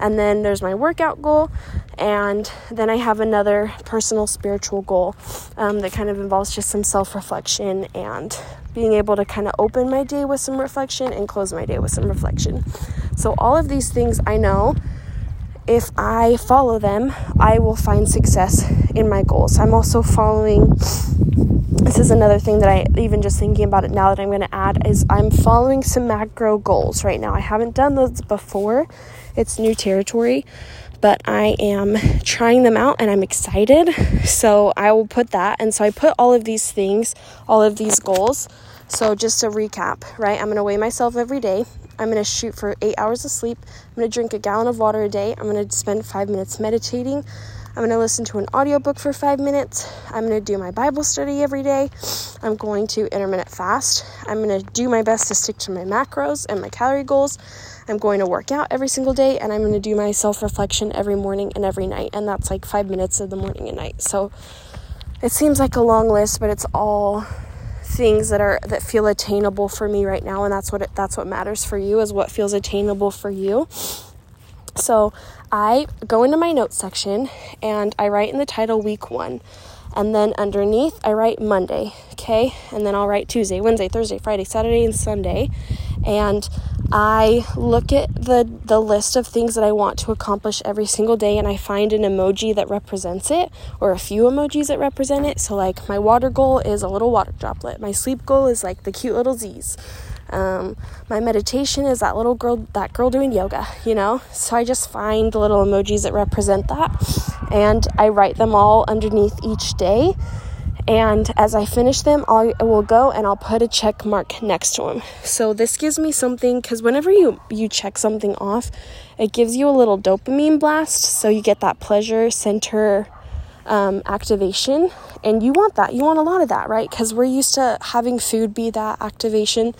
And 0.00 0.18
then 0.18 0.42
there's 0.42 0.60
my 0.60 0.74
workout 0.74 1.22
goal 1.22 1.50
and 1.96 2.50
then 2.70 2.90
i 2.90 2.96
have 2.96 3.20
another 3.20 3.72
personal 3.84 4.26
spiritual 4.26 4.82
goal 4.82 5.16
um, 5.56 5.80
that 5.80 5.92
kind 5.92 6.10
of 6.10 6.20
involves 6.20 6.54
just 6.54 6.68
some 6.68 6.84
self-reflection 6.84 7.86
and 7.94 8.38
being 8.78 8.92
able 8.92 9.16
to 9.16 9.24
kind 9.24 9.48
of 9.48 9.54
open 9.58 9.90
my 9.90 10.04
day 10.04 10.24
with 10.24 10.40
some 10.40 10.60
reflection 10.60 11.12
and 11.12 11.26
close 11.26 11.52
my 11.52 11.64
day 11.64 11.80
with 11.80 11.90
some 11.90 12.08
reflection 12.08 12.64
so 13.16 13.34
all 13.38 13.56
of 13.56 13.68
these 13.68 13.90
things 13.90 14.20
i 14.24 14.36
know 14.36 14.76
if 15.68 15.90
I 15.98 16.38
follow 16.38 16.78
them, 16.78 17.12
I 17.38 17.58
will 17.58 17.76
find 17.76 18.08
success 18.08 18.64
in 18.92 19.06
my 19.06 19.22
goals. 19.22 19.58
I'm 19.58 19.74
also 19.74 20.00
following 20.00 20.72
this 21.88 21.98
is 21.98 22.10
another 22.10 22.38
thing 22.38 22.58
that 22.60 22.68
I 22.68 22.86
even 22.98 23.22
just 23.22 23.38
thinking 23.38 23.64
about 23.64 23.84
it 23.84 23.90
now 23.90 24.14
that 24.14 24.20
I'm 24.20 24.28
going 24.28 24.40
to 24.40 24.54
add 24.54 24.86
is 24.86 25.06
I'm 25.08 25.30
following 25.30 25.82
some 25.82 26.06
macro 26.08 26.58
goals 26.58 27.04
right 27.04 27.20
now. 27.20 27.34
I 27.34 27.40
haven't 27.40 27.74
done 27.74 27.94
those 27.94 28.20
before. 28.22 28.86
It's 29.36 29.58
new 29.58 29.74
territory, 29.74 30.44
but 31.00 31.20
I 31.24 31.54
am 31.58 31.96
trying 32.24 32.62
them 32.62 32.76
out 32.76 32.96
and 32.98 33.10
I'm 33.10 33.22
excited. 33.22 33.94
So 34.26 34.72
I 34.76 34.92
will 34.92 35.06
put 35.06 35.30
that. 35.30 35.56
And 35.60 35.72
so 35.72 35.84
I 35.84 35.90
put 35.90 36.14
all 36.18 36.34
of 36.34 36.44
these 36.44 36.72
things, 36.72 37.14
all 37.46 37.62
of 37.62 37.76
these 37.76 38.00
goals. 38.00 38.48
So 38.88 39.14
just 39.14 39.40
to 39.40 39.48
recap, 39.48 40.02
right? 40.18 40.38
I'm 40.40 40.46
going 40.46 40.56
to 40.56 40.64
weigh 40.64 40.76
myself 40.76 41.16
every 41.16 41.40
day. 41.40 41.64
I'm 41.98 42.10
going 42.10 42.22
to 42.22 42.24
shoot 42.24 42.54
for 42.54 42.74
eight 42.80 42.94
hours 42.96 43.24
of 43.24 43.30
sleep. 43.30 43.58
I'm 43.62 43.94
going 43.96 44.10
to 44.10 44.14
drink 44.14 44.32
a 44.32 44.38
gallon 44.38 44.66
of 44.66 44.78
water 44.78 45.02
a 45.02 45.08
day. 45.08 45.34
I'm 45.36 45.50
going 45.50 45.68
to 45.68 45.76
spend 45.76 46.06
five 46.06 46.28
minutes 46.28 46.58
meditating. 46.58 47.24
I'm 47.68 47.84
going 47.84 47.90
to 47.90 47.98
listen 47.98 48.24
to 48.26 48.38
an 48.38 48.46
audiobook 48.52 48.98
for 48.98 49.12
five 49.12 49.38
minutes. 49.38 49.88
I'm 50.10 50.26
going 50.26 50.44
to 50.44 50.52
do 50.52 50.58
my 50.58 50.72
Bible 50.72 51.04
study 51.04 51.42
every 51.42 51.62
day. 51.62 51.90
I'm 52.42 52.56
going 52.56 52.86
to 52.88 53.06
intermittent 53.14 53.50
fast. 53.50 54.04
I'm 54.26 54.42
going 54.42 54.60
to 54.60 54.66
do 54.72 54.88
my 54.88 55.02
best 55.02 55.28
to 55.28 55.34
stick 55.36 55.58
to 55.58 55.70
my 55.70 55.84
macros 55.84 56.46
and 56.48 56.60
my 56.60 56.70
calorie 56.70 57.04
goals. 57.04 57.38
I'm 57.86 57.98
going 57.98 58.18
to 58.18 58.26
work 58.26 58.50
out 58.50 58.68
every 58.70 58.88
single 58.88 59.14
day 59.14 59.38
and 59.38 59.52
I'm 59.52 59.60
going 59.60 59.74
to 59.74 59.80
do 59.80 59.94
my 59.94 60.10
self 60.10 60.42
reflection 60.42 60.92
every 60.92 61.14
morning 61.14 61.52
and 61.54 61.64
every 61.64 61.86
night. 61.86 62.10
And 62.14 62.26
that's 62.26 62.50
like 62.50 62.64
five 62.64 62.90
minutes 62.90 63.20
of 63.20 63.30
the 63.30 63.36
morning 63.36 63.68
and 63.68 63.76
night. 63.76 64.02
So 64.02 64.32
it 65.22 65.30
seems 65.30 65.60
like 65.60 65.76
a 65.76 65.80
long 65.80 66.08
list, 66.08 66.40
but 66.40 66.50
it's 66.50 66.66
all 66.74 67.24
things 67.88 68.28
that 68.28 68.40
are 68.40 68.60
that 68.66 68.82
feel 68.82 69.06
attainable 69.06 69.68
for 69.68 69.88
me 69.88 70.04
right 70.04 70.22
now 70.22 70.44
and 70.44 70.52
that's 70.52 70.70
what 70.70 70.82
it, 70.82 70.90
that's 70.94 71.16
what 71.16 71.26
matters 71.26 71.64
for 71.64 71.78
you 71.78 72.00
is 72.00 72.12
what 72.12 72.30
feels 72.30 72.52
attainable 72.52 73.10
for 73.10 73.30
you. 73.30 73.66
So 74.76 75.12
i 75.50 75.86
go 76.06 76.22
into 76.24 76.36
my 76.36 76.52
notes 76.52 76.76
section 76.76 77.30
and 77.62 77.94
i 77.98 78.06
write 78.06 78.30
in 78.30 78.38
the 78.38 78.46
title 78.46 78.82
week 78.82 79.10
one 79.10 79.40
and 79.94 80.14
then 80.14 80.32
underneath 80.38 80.98
i 81.04 81.12
write 81.12 81.40
monday 81.40 81.92
okay 82.12 82.52
and 82.72 82.86
then 82.86 82.94
i'll 82.94 83.08
write 83.08 83.28
tuesday 83.28 83.60
wednesday 83.60 83.88
thursday 83.88 84.18
friday 84.18 84.44
saturday 84.44 84.84
and 84.84 84.94
sunday 84.94 85.48
and 86.06 86.48
I 86.90 87.44
look 87.54 87.92
at 87.92 88.14
the 88.14 88.48
the 88.64 88.80
list 88.80 89.14
of 89.14 89.26
things 89.26 89.54
that 89.54 89.64
I 89.64 89.72
want 89.72 89.98
to 90.00 90.10
accomplish 90.10 90.62
every 90.64 90.86
single 90.86 91.18
day 91.18 91.36
and 91.36 91.46
I 91.46 91.56
find 91.56 91.92
an 91.92 92.00
emoji 92.02 92.54
that 92.54 92.70
represents 92.70 93.30
it 93.30 93.52
or 93.78 93.90
a 93.90 93.98
few 93.98 94.22
emojis 94.22 94.68
that 94.68 94.78
represent 94.78 95.26
it. 95.26 95.38
So 95.38 95.54
like 95.54 95.86
my 95.86 95.98
water 95.98 96.30
goal 96.30 96.60
is 96.60 96.82
a 96.82 96.88
little 96.88 97.10
water 97.10 97.32
droplet. 97.38 97.78
My 97.78 97.92
sleep 97.92 98.24
goal 98.24 98.46
is 98.46 98.64
like 98.64 98.84
the 98.84 98.92
cute 98.92 99.14
little 99.14 99.34
Z's. 99.34 99.76
Um, 100.30 100.76
my 101.08 101.20
meditation 101.20 101.86
is 101.86 102.00
that 102.00 102.16
little 102.16 102.34
girl 102.34 102.66
that 102.74 102.92
girl 102.92 103.10
doing 103.10 103.32
yoga, 103.32 103.66
you 103.84 103.94
know? 103.94 104.20
So 104.32 104.56
I 104.56 104.64
just 104.64 104.90
find 104.90 105.34
little 105.34 105.64
emojis 105.64 106.02
that 106.02 106.12
represent 106.12 106.68
that 106.68 106.90
and 107.50 107.86
I 107.98 108.08
write 108.08 108.36
them 108.36 108.54
all 108.54 108.84
underneath 108.88 109.38
each 109.42 109.74
day 109.74 110.14
and 110.88 111.30
as 111.36 111.54
I 111.54 111.66
finish 111.66 112.00
them, 112.00 112.24
I'll, 112.28 112.50
I 112.58 112.64
will 112.64 112.80
go 112.80 113.10
and 113.10 113.26
I'll 113.26 113.36
put 113.36 113.60
a 113.60 113.68
check 113.68 114.06
mark 114.06 114.40
next 114.40 114.74
to 114.76 114.84
them. 114.84 115.02
So 115.22 115.52
this 115.52 115.76
gives 115.76 115.98
me 115.98 116.12
something 116.12 116.62
because 116.62 116.82
whenever 116.82 117.12
you 117.12 117.38
you 117.50 117.68
check 117.68 117.98
something 117.98 118.34
off, 118.36 118.70
it 119.18 119.30
gives 119.30 119.54
you 119.54 119.68
a 119.68 119.70
little 119.70 119.98
dopamine 119.98 120.58
blast. 120.58 121.02
So 121.02 121.28
you 121.28 121.42
get 121.42 121.60
that 121.60 121.78
pleasure 121.78 122.30
center 122.30 123.06
um, 123.68 124.02
activation, 124.06 124.90
and 125.22 125.42
you 125.42 125.52
want 125.52 125.76
that. 125.76 125.94
You 125.94 126.02
want 126.02 126.18
a 126.18 126.22
lot 126.22 126.40
of 126.40 126.48
that, 126.48 126.68
right? 126.68 126.88
Because 126.90 127.14
we're 127.14 127.24
used 127.24 127.54
to 127.54 127.78
having 127.80 128.18
food 128.18 128.54
be 128.54 128.70
that 128.70 129.00
activation 129.00 129.74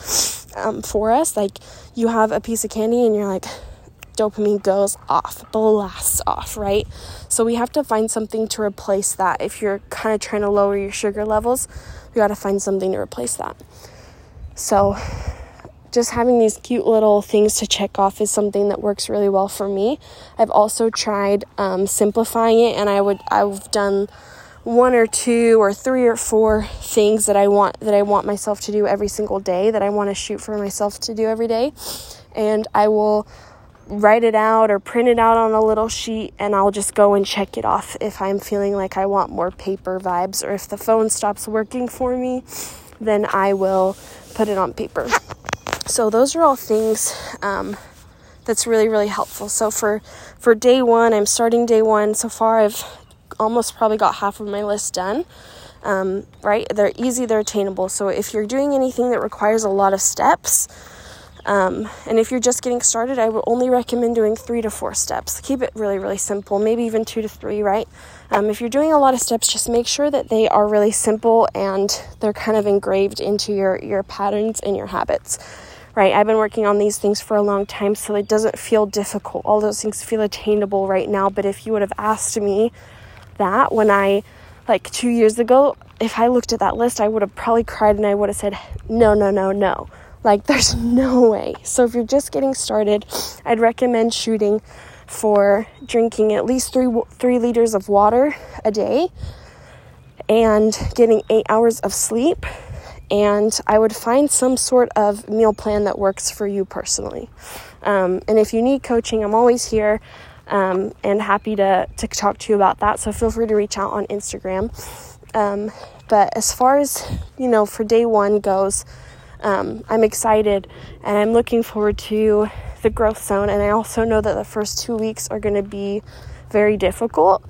um, 0.57 0.83
for 0.83 1.11
us. 1.11 1.37
Like 1.37 1.59
you 1.95 2.09
have 2.09 2.31
a 2.31 2.41
piece 2.41 2.65
of 2.65 2.71
candy 2.71 3.05
and 3.05 3.17
you're 3.17 3.27
like, 3.27 3.47
dopamine 4.17 4.63
goes 4.63 4.97
off, 5.09 5.51
blasts 5.53 6.21
off, 6.27 6.57
right? 6.57 6.87
So 7.29 7.45
we 7.45 7.55
have 7.55 7.71
to 7.73 7.85
find 7.85 8.11
something 8.11 8.49
to 8.49 8.63
replace 8.63 9.15
that. 9.15 9.41
If 9.41 9.63
you're 9.63 9.79
kind 9.91 10.15
of 10.15 10.21
trying 10.21 10.43
to 10.43 10.51
lower 10.51 10.77
your 10.77 10.93
sugar 10.93 11.25
levels, 11.25 11.69
you 12.11 12.17
got 12.17 12.29
to 12.29 12.37
find 12.37 12.61
something 12.61 12.93
to 12.93 12.99
replace 12.99 13.37
that. 13.37 13.57
So 14.55 14.97
just 15.99 16.11
having 16.11 16.39
these 16.39 16.59
cute 16.59 16.87
little 16.87 17.23
things 17.23 17.57
to 17.57 17.67
check 17.67 17.99
off 17.99 18.21
is 18.21 18.31
something 18.31 18.69
that 18.69 18.81
works 18.81 19.09
really 19.09 19.29
well 19.29 19.49
for 19.49 19.69
me. 19.69 19.99
I've 20.39 20.51
also 20.51 20.91
tried 20.91 21.45
um, 21.59 21.89
simplifying 21.89 22.61
it, 22.61 22.77
and 22.77 22.89
I 22.89 23.01
would 23.01 23.19
I've 23.33 23.69
done 23.73 24.07
one 24.63 24.95
or 24.95 25.09
two 25.09 25.61
or 25.61 25.73
three 25.75 26.07
or 26.07 26.15
four 26.15 26.63
things 26.63 27.27
that 27.27 27.35
I 27.35 27.49
want 27.49 27.81
that 27.81 27.95
I 27.95 28.03
want 28.03 28.29
myself 28.29 28.61
to 28.63 28.73
do 28.73 28.87
every 28.87 29.09
single 29.09 29.41
day 29.41 29.73
that 29.73 29.83
I 29.83 29.91
want 29.91 30.09
to 30.09 30.15
shoot 30.15 30.41
for 30.41 30.57
myself 30.57 31.01
to 31.01 31.15
do 31.17 31.27
every 31.27 31.49
day, 31.49 31.73
and 32.33 32.69
I 32.73 32.87
will 32.87 33.27
write 33.89 34.23
it 34.23 34.37
out 34.37 34.71
or 34.71 34.79
print 34.79 35.09
it 35.09 35.19
out 35.19 35.37
on 35.37 35.51
a 35.51 35.65
little 35.65 35.89
sheet 35.89 36.35
and 36.39 36.55
I'll 36.55 36.71
just 36.71 36.95
go 36.95 37.15
and 37.15 37.25
check 37.25 37.57
it 37.57 37.65
off 37.65 37.97
if 38.03 38.21
I'm 38.21 38.39
feeling 38.39 38.75
like 38.75 38.99
I 38.99 39.07
want 39.07 39.33
more 39.33 39.51
paper 39.51 39.99
vibes 39.99 40.47
or 40.47 40.53
if 40.53 40.69
the 40.69 40.77
phone 40.77 41.09
stops 41.09 41.49
working 41.49 41.89
for 41.89 42.15
me, 42.15 42.45
then 43.01 43.27
I 43.33 43.55
will 43.55 43.97
put 44.35 44.47
it 44.49 44.59
on 44.59 44.75
paper. 44.75 45.09
So 45.89 46.11
those 46.11 46.37
are 46.37 46.43
all 46.43 46.55
things 46.55 47.17
um, 47.41 47.75
that's 48.45 48.67
really 48.67 48.89
really 48.89 49.09
helpful. 49.09 49.49
So 49.49 49.71
for 49.71 50.03
for 50.39 50.55
day 50.55 50.83
1, 50.83 51.15
I'm 51.15 51.25
starting 51.27 51.65
day 51.65 51.81
1. 51.81 52.15
So 52.15 52.29
far 52.29 52.61
I've 52.61 52.85
almost 53.41 53.75
probably 53.75 53.97
got 53.97 54.17
half 54.17 54.39
of 54.39 54.49
my 54.49 54.63
list 54.63 54.93
done. 54.95 55.25
Um, 55.83 56.27
right? 56.43 56.67
They're 56.75 56.93
easy, 56.97 57.25
they're 57.25 57.39
attainable. 57.39 57.89
So 57.89 58.09
if 58.09 58.35
you're 58.35 58.47
doing 58.47 58.75
anything 58.75 59.11
that 59.13 59.23
requires 59.23 59.65
a 59.65 59.69
lot 59.71 59.95
of 59.95 60.01
steps, 60.03 60.69
um, 61.47 61.89
and 62.07 62.19
if 62.19 62.31
you're 62.31 62.41
just 62.41 62.63
getting 62.63 62.83
started, 62.83 63.19
I 63.19 63.31
would 63.31 63.45
only 63.47 63.71
recommend 63.71 64.15
doing 64.15 64.37
three 64.37 64.61
to 64.61 64.71
four 64.71 64.93
steps. 64.93 65.41
Keep 65.41 65.63
it 65.63 65.71
really, 65.75 65.99
really 65.99 66.19
simple, 66.19 66.59
maybe 66.59 66.83
even 66.83 67.07
two 67.07 67.23
to 67.23 67.29
three, 67.29 67.63
right? 67.63 67.89
Um, 68.31 68.51
if 68.51 68.61
you're 68.61 68.69
doing 68.69 68.93
a 68.93 68.99
lot 68.99 69.15
of 69.15 69.21
steps, 69.21 69.51
just 69.51 69.69
make 69.69 69.87
sure 69.87 70.11
that 70.11 70.29
they 70.29 70.47
are 70.49 70.69
really 70.69 70.91
simple 70.91 71.49
and 71.55 71.91
they're 72.21 72.35
kind 72.35 72.59
of 72.59 72.67
engraved 72.67 73.21
into 73.21 73.55
your, 73.55 73.83
your 73.83 74.03
patterns 74.03 74.61
and 74.61 74.77
your 74.77 74.89
habits, 74.89 75.39
right? 75.99 76.15
I've 76.15 76.29
been 76.29 76.37
working 76.37 76.65
on 76.65 76.79
these 76.79 76.97
things 76.97 77.21
for 77.21 77.37
a 77.37 77.43
long 77.43 77.67
time, 77.67 77.97
so 77.97 78.15
it 78.15 78.29
doesn't 78.29 78.57
feel 78.57 78.87
difficult. 78.87 79.45
All 79.45 79.61
those 79.61 79.83
things 79.83 80.01
feel 80.05 80.21
attainable 80.21 80.87
right 80.87 81.09
now, 81.09 81.29
but 81.29 81.45
if 81.45 81.67
you 81.67 81.73
would 81.73 81.83
have 81.83 81.93
asked 81.99 82.41
me 82.41 82.71
that 83.39 83.73
when 83.73 83.91
I, 83.91 84.23
like 84.69 84.89
two 84.91 85.09
years 85.09 85.41
ago, 85.41 85.77
if 85.99 86.17
I 86.17 86.29
looked 86.29 86.53
at 86.53 86.61
that 86.61 86.77
list, 86.77 87.01
I 87.01 87.09
would 87.09 87.23
have 87.23 87.35
probably 87.35 87.65
cried 87.65 87.97
and 87.97 88.07
I 88.07 88.15
would 88.15 88.29
have 88.29 88.37
said, 88.37 88.57
no, 88.89 89.13
no, 89.13 89.33
no, 89.33 89.51
no 89.51 89.89
like, 90.25 90.45
there's 90.47 90.75
no 90.77 91.31
way. 91.31 91.55
So, 91.63 91.85
if 91.85 91.95
you're 91.95 92.05
just 92.05 92.33
getting 92.33 92.55
started, 92.55 93.05
I'd 93.45 93.61
recommend 93.61 94.15
shooting 94.15 94.61
for 95.07 95.67
drinking 95.85 96.33
at 96.35 96.45
least 96.45 96.73
three, 96.73 96.89
three 97.11 97.39
liters 97.39 97.75
of 97.75 97.89
water 97.89 98.37
a 98.65 98.71
day 98.71 99.09
and 100.29 100.79
getting 100.95 101.23
eight 101.31 101.47
hours 101.49 101.81
of 101.81 101.95
sleep. 101.95 102.45
And 103.11 103.59
I 103.67 103.79
would 103.79 103.97
find 103.97 104.31
some 104.31 104.57
sort 104.57 104.91
of 104.97 105.29
meal 105.29 105.53
plan 105.53 105.85
that 105.85 105.99
works 105.99 106.31
for 106.31 106.47
you 106.47 106.65
personally. 106.65 107.31
Um, 107.83 108.21
and 108.29 108.39
if 108.39 108.53
you 108.53 108.61
need 108.63 108.83
coaching, 108.83 109.25
I'm 109.25 109.35
always 109.35 109.71
here 109.71 110.01
um, 110.49 110.93
and 111.03 111.23
happy 111.23 111.57
to, 111.57 111.87
to 111.97 112.07
talk 112.07 112.39
to 112.39 112.53
you 112.53 112.57
about 112.57 112.81
that. 112.81 113.01
So 113.01 113.13
feel 113.13 113.31
free 113.31 113.47
to 113.47 113.55
reach 113.55 113.79
out 113.79 113.93
on 113.93 114.07
Instagram. 114.07 114.71
Um, 115.35 115.71
but 116.09 116.37
as 116.37 116.53
far 116.53 116.79
as, 116.79 117.07
you 117.39 117.49
know, 117.49 117.67
for 117.67 117.85
day 117.85 118.05
one 118.07 118.41
goes, 118.41 118.85
um, 119.41 119.85
I'm 119.89 120.05
excited 120.05 120.67
and 121.05 121.17
I'm 121.17 121.33
looking 121.33 121.63
forward 121.63 121.97
to 121.99 122.49
the 122.83 122.91
growth 122.91 123.23
zone. 123.23 123.49
And 123.49 123.63
I 123.63 123.71
also 123.71 124.05
know 124.05 124.21
that 124.21 124.35
the 124.35 124.45
first 124.45 124.81
two 124.83 124.97
weeks 124.97 125.29
are 125.29 125.41
going 125.41 125.55
to 125.55 125.63
be 125.63 126.03
very 126.51 126.77
difficult. 126.77 127.43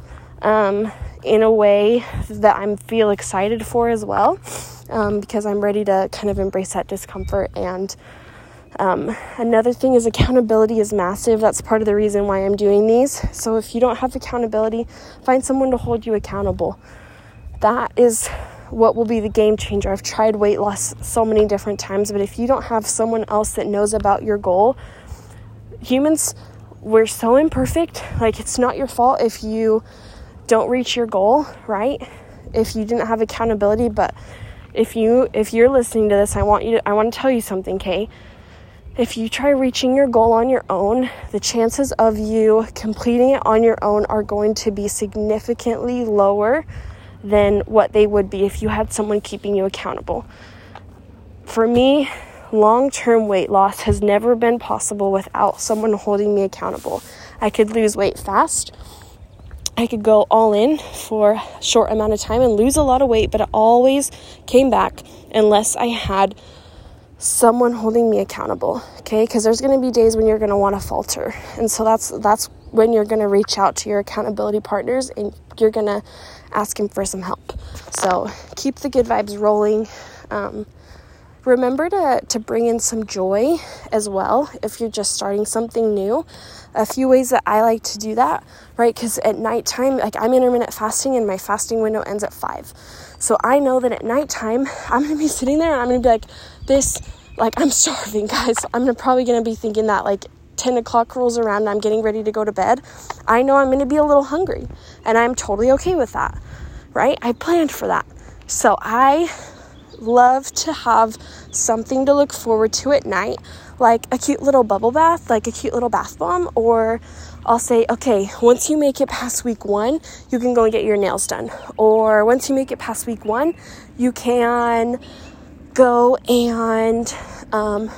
um, 0.43 0.93
in 1.25 1.43
a 1.43 1.51
way 1.51 2.05
that 2.31 2.57
I 2.57 2.77
feel 2.77 3.11
excited 3.11 3.67
for 3.67 3.89
as 3.89 4.05
well, 4.05 4.39
um, 4.91 5.21
because 5.21 5.47
I'm 5.47 5.61
ready 5.61 5.85
to 5.85 6.09
kind 6.13 6.31
of 6.31 6.39
embrace 6.39 6.73
that 6.73 6.87
discomfort. 6.87 7.51
And 7.57 7.95
um, 8.79 9.17
another 9.39 9.73
thing 9.73 9.95
is 9.95 10.07
accountability 10.07 10.81
is 10.81 10.93
massive. 10.93 11.41
That's 11.41 11.61
part 11.61 11.83
of 11.83 11.87
the 11.87 11.95
reason 11.95 12.27
why 12.27 12.45
I'm 12.45 12.57
doing 12.57 12.87
these. 12.87 13.25
So 13.37 13.57
if 13.57 13.75
you 13.75 13.81
don't 13.81 13.97
have 13.97 14.15
accountability, 14.15 14.87
find 15.25 15.45
someone 15.45 15.71
to 15.71 15.77
hold 15.77 16.07
you 16.07 16.15
accountable. 16.15 16.79
That 17.61 17.93
is 17.97 18.29
what 18.71 18.95
will 18.95 19.07
be 19.07 19.21
the 19.21 19.29
game 19.29 19.57
changer. 19.57 19.91
I've 19.91 20.03
tried 20.03 20.37
weight 20.37 20.61
loss 20.61 20.95
so 21.07 21.25
many 21.25 21.47
different 21.47 21.81
times, 21.81 22.13
but 22.13 22.21
if 22.21 22.39
you 22.39 22.47
don't 22.47 22.65
have 22.65 22.87
someone 22.87 23.25
else 23.29 23.53
that 23.53 23.67
knows 23.67 23.95
about 23.95 24.23
your 24.23 24.39
goal, 24.39 24.77
humans, 25.81 26.35
we're 26.81 27.07
so 27.07 27.37
imperfect. 27.37 28.05
Like, 28.21 28.39
it's 28.39 28.59
not 28.59 28.77
your 28.77 28.87
fault 28.87 29.21
if 29.21 29.43
you 29.43 29.83
don't 30.47 30.69
reach 30.69 30.97
your 30.97 31.07
goal, 31.07 31.47
right? 31.67 32.01
If 32.55 32.77
you 32.77 32.85
didn't 32.85 33.07
have 33.07 33.21
accountability, 33.21 33.89
but 33.89 34.15
if 34.79 34.95
you 34.95 35.29
if 35.33 35.53
you're 35.53 35.69
listening 35.69 36.09
to 36.09 36.15
this, 36.15 36.37
I 36.37 36.43
want 36.43 36.65
you 36.65 36.73
to 36.73 36.89
I 36.89 36.93
want 36.93 37.13
to 37.13 37.19
tell 37.19 37.31
you 37.31 37.41
something, 37.41 37.79
Kay. 37.79 38.09
If 38.97 39.17
you 39.17 39.29
try 39.29 39.51
reaching 39.51 39.95
your 39.95 40.09
goal 40.09 40.33
on 40.33 40.49
your 40.49 40.65
own, 40.71 41.11
the 41.31 41.41
chances 41.41 41.93
of 41.93 42.19
you 42.19 42.67
completing 42.75 43.31
it 43.31 43.43
on 43.45 43.63
your 43.63 43.79
own 43.83 44.05
are 44.07 44.23
going 44.23 44.55
to 44.55 44.71
be 44.71 44.89
significantly 44.89 46.05
lower 46.05 46.65
than 47.23 47.61
what 47.61 47.93
they 47.93 48.07
would 48.07 48.31
be 48.31 48.45
if 48.45 48.63
you 48.63 48.69
had 48.69 48.93
someone 48.93 49.21
keeping 49.21 49.55
you 49.55 49.65
accountable. 49.65 50.25
For 51.45 51.67
me, 51.67 52.09
long 52.53 52.91
term 52.91 53.27
weight 53.27 53.51
loss 53.51 53.81
has 53.81 54.01
never 54.01 54.37
been 54.37 54.59
possible 54.59 55.11
without 55.11 55.61
someone 55.61 55.93
holding 55.93 56.35
me 56.35 56.43
accountable. 56.43 57.03
I 57.41 57.51
could 57.51 57.71
lose 57.71 57.97
weight 57.97 58.19
fast. 58.19 58.73
I 59.79 59.87
could 59.87 60.03
go 60.03 60.27
all 60.29 60.55
in 60.55 60.77
for 60.79 61.35
a 61.35 61.63
short 61.63 61.93
amount 61.93 62.13
of 62.13 62.19
time 62.19 62.43
and 62.43 62.55
lose 62.55 62.77
a 62.77 62.83
lot 62.83 63.01
of 63.01 63.09
weight, 63.09 63.31
but 63.31 63.41
it 63.41 63.49
always 63.53 64.11
came 64.45 64.71
back 64.71 65.03
unless 65.33 65.77
I 65.77 65.87
had 65.87 66.35
someone 67.19 67.73
holding 67.73 68.11
me 68.11 68.19
accountable 68.19 68.83
okay? 68.99 69.25
Because 69.25 69.45
there's 69.45 69.61
going 69.61 69.81
to 69.81 69.85
be 69.85 69.93
days 69.93 70.17
when 70.17 70.27
you're 70.27 70.39
going 70.39 70.51
to 70.51 70.57
want 70.57 70.81
to 70.81 70.85
falter 70.85 71.33
and 71.57 71.71
so 71.71 71.85
that's 71.85 72.11
that's 72.19 72.47
when 72.73 72.93
you're 72.93 73.05
going 73.05 73.21
to 73.21 73.29
reach 73.29 73.57
out 73.57 73.77
to 73.77 73.89
your 73.89 74.01
accountability 74.01 74.61
partners 74.61 75.11
and 75.17 75.33
you're 75.59 75.71
going 75.71 75.87
to 75.87 76.03
ask 76.53 76.77
them 76.77 76.89
for 76.89 77.05
some 77.05 77.23
help. 77.23 77.59
So 77.91 78.29
keep 78.57 78.77
the 78.77 78.91
good 78.91 79.07
vibes 79.07 79.39
rolling 79.39 79.87
um, 80.31 80.67
remember 81.49 81.89
to, 81.89 82.21
to 82.29 82.39
bring 82.39 82.67
in 82.67 82.79
some 82.79 83.07
joy 83.07 83.57
as 83.91 84.09
well 84.09 84.51
if 84.63 84.81
you're 84.81 84.91
just 84.91 85.13
starting 85.13 85.45
something 85.45 85.95
new 85.95 86.25
a 86.75 86.87
few 86.87 87.09
ways 87.09 87.31
that 87.31 87.43
i 87.47 87.61
like 87.63 87.83
to 87.83 87.99
do 87.99 88.15
that 88.15 88.45
right 88.77 88.95
because 88.95 89.19
at 89.21 89.37
nighttime 89.37 89.99
like 89.99 90.15
i'm 90.21 90.33
intermittent 90.33 90.73
fasting 90.73 91.17
and 91.17 91.27
my 91.27 91.39
fasting 91.39 91.81
window 91.81 92.01
ends 92.03 92.23
at 92.23 92.33
five 92.33 92.73
so 93.19 93.37
I 93.43 93.59
know 93.59 93.81
that 93.81 93.91
at 93.93 94.05
nighttime, 94.05 94.67
I'm 94.89 95.03
gonna 95.03 95.17
be 95.17 95.29
sitting 95.29 95.59
there 95.59 95.73
and 95.73 95.81
I'm 95.81 95.89
gonna 95.89 96.01
be 96.01 96.09
like, 96.09 96.25
this, 96.67 97.01
like, 97.37 97.61
I'm 97.61 97.71
starving, 97.83 98.27
guys. 98.27 98.57
I'm 98.73 98.83
gonna, 98.83 98.95
probably 98.95 99.25
gonna 99.25 99.43
be 99.43 99.55
thinking 99.55 99.87
that, 99.87 100.05
like, 100.05 100.27
10 100.57 100.77
o'clock 100.77 101.15
rolls 101.15 101.39
around 101.39 101.63
and 101.63 101.69
I'm 101.69 101.81
getting 101.81 102.03
ready 102.03 102.23
to 102.23 102.33
go 102.33 102.45
to 102.45 102.53
bed. 102.53 102.81
I 103.27 103.43
know 103.43 103.57
I'm 103.57 103.71
gonna 103.71 103.87
be 103.87 103.97
a 103.97 104.05
little 104.05 104.25
hungry 104.25 104.67
and 105.05 105.19
I'm 105.19 105.35
totally 105.35 105.71
okay 105.73 105.95
with 105.95 106.13
that, 106.13 106.41
right? 106.93 107.19
I 107.23 107.33
planned 107.33 107.71
for 107.71 107.87
that. 107.87 108.07
So 108.47 108.77
I 108.81 109.31
love 110.01 110.53
to 110.53 110.73
have 110.73 111.17
something 111.51 112.07
to 112.07 112.15
look 112.15 112.33
forward 112.33 112.73
to 112.75 112.93
at 112.93 113.07
night, 113.07 113.39
like 113.79 114.07
a 114.13 114.19
cute 114.19 114.43
little 114.43 114.65
bubble 114.65 114.91
bath, 114.91 115.31
like 115.31 115.47
a 115.47 115.53
cute 115.53 115.75
little 115.75 115.89
bath 115.89 116.19
bomb, 116.19 116.51
or 116.55 117.01
I'll 117.45 117.59
say, 117.59 117.87
okay, 117.89 118.29
once 118.43 118.69
you 118.69 118.77
make 118.77 119.01
it 119.01 119.09
past 119.09 119.45
week 119.45 119.65
one, 119.65 120.01
you 120.31 120.39
can 120.39 120.55
go 120.55 120.65
and 120.65 120.73
get 120.73 120.85
your 120.85 120.97
nails 120.97 121.27
done. 121.27 121.51
Or 121.77 122.25
once 122.25 122.49
you 122.49 122.55
make 122.55 122.71
it 122.71 122.79
past 122.79 123.07
week 123.07 123.25
one, 123.25 123.55
you 123.97 124.13
can 124.13 125.01
go 125.75 126.17
and 126.29 127.15
um, 127.53 127.91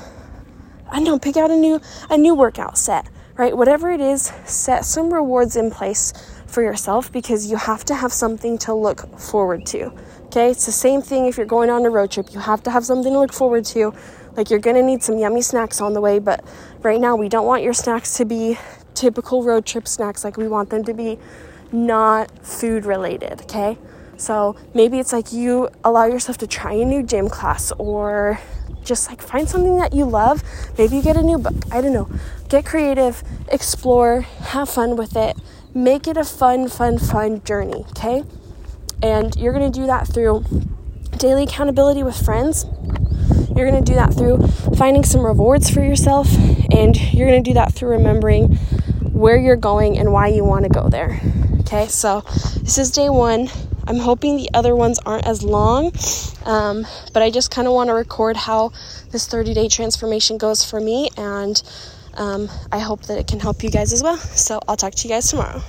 I 0.90 0.96
don't 0.96 1.04
know, 1.04 1.18
pick 1.18 1.36
out 1.36 1.50
a 1.50 1.56
new 1.56 1.80
a 2.10 2.16
new 2.16 2.34
workout 2.34 2.76
set, 2.76 3.08
right? 3.36 3.56
Whatever 3.56 3.90
it 3.90 4.00
is, 4.00 4.32
set 4.44 4.84
some 4.84 5.12
rewards 5.12 5.56
in 5.56 5.70
place 5.70 6.12
for 6.46 6.62
yourself 6.62 7.12
because 7.12 7.50
you 7.50 7.56
have 7.56 7.84
to 7.86 7.94
have 7.94 8.12
something 8.12 8.58
to 8.58 8.74
look 8.74 9.18
forward 9.18 9.64
to. 9.66 9.92
Okay, 10.30 10.48
it's 10.48 10.64
the 10.64 10.70
same 10.70 11.02
thing 11.02 11.26
if 11.26 11.36
you're 11.36 11.44
going 11.44 11.70
on 11.70 11.84
a 11.84 11.90
road 11.90 12.12
trip. 12.12 12.32
You 12.32 12.38
have 12.38 12.62
to 12.62 12.70
have 12.70 12.86
something 12.86 13.12
to 13.12 13.18
look 13.18 13.32
forward 13.32 13.64
to. 13.64 13.92
Like 14.36 14.48
you're 14.48 14.60
gonna 14.60 14.80
need 14.80 15.02
some 15.02 15.18
yummy 15.18 15.42
snacks 15.42 15.80
on 15.80 15.92
the 15.92 16.00
way, 16.00 16.20
but 16.20 16.44
right 16.82 17.00
now 17.00 17.16
we 17.16 17.28
don't 17.28 17.46
want 17.46 17.64
your 17.64 17.72
snacks 17.72 18.16
to 18.18 18.24
be 18.24 18.56
typical 18.94 19.42
road 19.42 19.66
trip 19.66 19.88
snacks. 19.88 20.22
Like 20.22 20.36
we 20.36 20.46
want 20.46 20.70
them 20.70 20.84
to 20.84 20.94
be 20.94 21.18
not 21.72 22.46
food 22.46 22.84
related, 22.84 23.42
okay? 23.42 23.76
So 24.18 24.54
maybe 24.72 25.00
it's 25.00 25.12
like 25.12 25.32
you 25.32 25.68
allow 25.82 26.04
yourself 26.04 26.38
to 26.38 26.46
try 26.46 26.74
a 26.74 26.84
new 26.84 27.02
gym 27.02 27.28
class 27.28 27.72
or 27.72 28.38
just 28.84 29.08
like 29.08 29.20
find 29.20 29.48
something 29.48 29.78
that 29.78 29.92
you 29.92 30.04
love. 30.04 30.44
Maybe 30.78 30.94
you 30.94 31.02
get 31.02 31.16
a 31.16 31.22
new 31.22 31.38
book. 31.38 31.56
I 31.72 31.80
don't 31.80 31.92
know. 31.92 32.08
Get 32.48 32.64
creative, 32.64 33.24
explore, 33.48 34.20
have 34.20 34.68
fun 34.68 34.94
with 34.94 35.16
it. 35.16 35.36
Make 35.74 36.06
it 36.06 36.16
a 36.16 36.24
fun, 36.24 36.68
fun, 36.68 36.98
fun 36.98 37.42
journey, 37.42 37.84
okay? 37.90 38.22
And 39.02 39.34
you're 39.36 39.52
going 39.52 39.70
to 39.70 39.80
do 39.80 39.86
that 39.86 40.06
through 40.08 40.44
daily 41.16 41.44
accountability 41.44 42.02
with 42.02 42.16
friends. 42.16 42.64
You're 43.54 43.70
going 43.70 43.82
to 43.82 43.90
do 43.90 43.94
that 43.94 44.14
through 44.14 44.46
finding 44.76 45.04
some 45.04 45.24
rewards 45.24 45.70
for 45.70 45.82
yourself. 45.82 46.28
And 46.72 46.98
you're 47.12 47.28
going 47.28 47.42
to 47.42 47.50
do 47.50 47.54
that 47.54 47.72
through 47.72 47.90
remembering 47.90 48.56
where 49.12 49.36
you're 49.36 49.56
going 49.56 49.98
and 49.98 50.12
why 50.12 50.28
you 50.28 50.44
want 50.44 50.64
to 50.64 50.70
go 50.70 50.88
there. 50.88 51.20
Okay, 51.60 51.86
so 51.88 52.22
this 52.62 52.78
is 52.78 52.90
day 52.90 53.10
one. 53.10 53.48
I'm 53.86 53.98
hoping 53.98 54.36
the 54.36 54.50
other 54.54 54.76
ones 54.76 54.98
aren't 55.04 55.26
as 55.26 55.42
long, 55.42 55.92
um, 56.44 56.86
but 57.12 57.22
I 57.22 57.30
just 57.30 57.50
kind 57.50 57.66
of 57.66 57.74
want 57.74 57.88
to 57.88 57.94
record 57.94 58.36
how 58.36 58.72
this 59.10 59.26
30 59.26 59.52
day 59.52 59.68
transformation 59.68 60.38
goes 60.38 60.64
for 60.64 60.80
me, 60.80 61.10
and 61.16 61.60
um, 62.14 62.48
I 62.70 62.78
hope 62.78 63.02
that 63.02 63.18
it 63.18 63.26
can 63.26 63.40
help 63.40 63.62
you 63.62 63.70
guys 63.70 63.92
as 63.92 64.02
well. 64.02 64.16
So 64.16 64.60
I'll 64.68 64.76
talk 64.76 64.94
to 64.94 65.08
you 65.08 65.14
guys 65.14 65.28
tomorrow. 65.28 65.62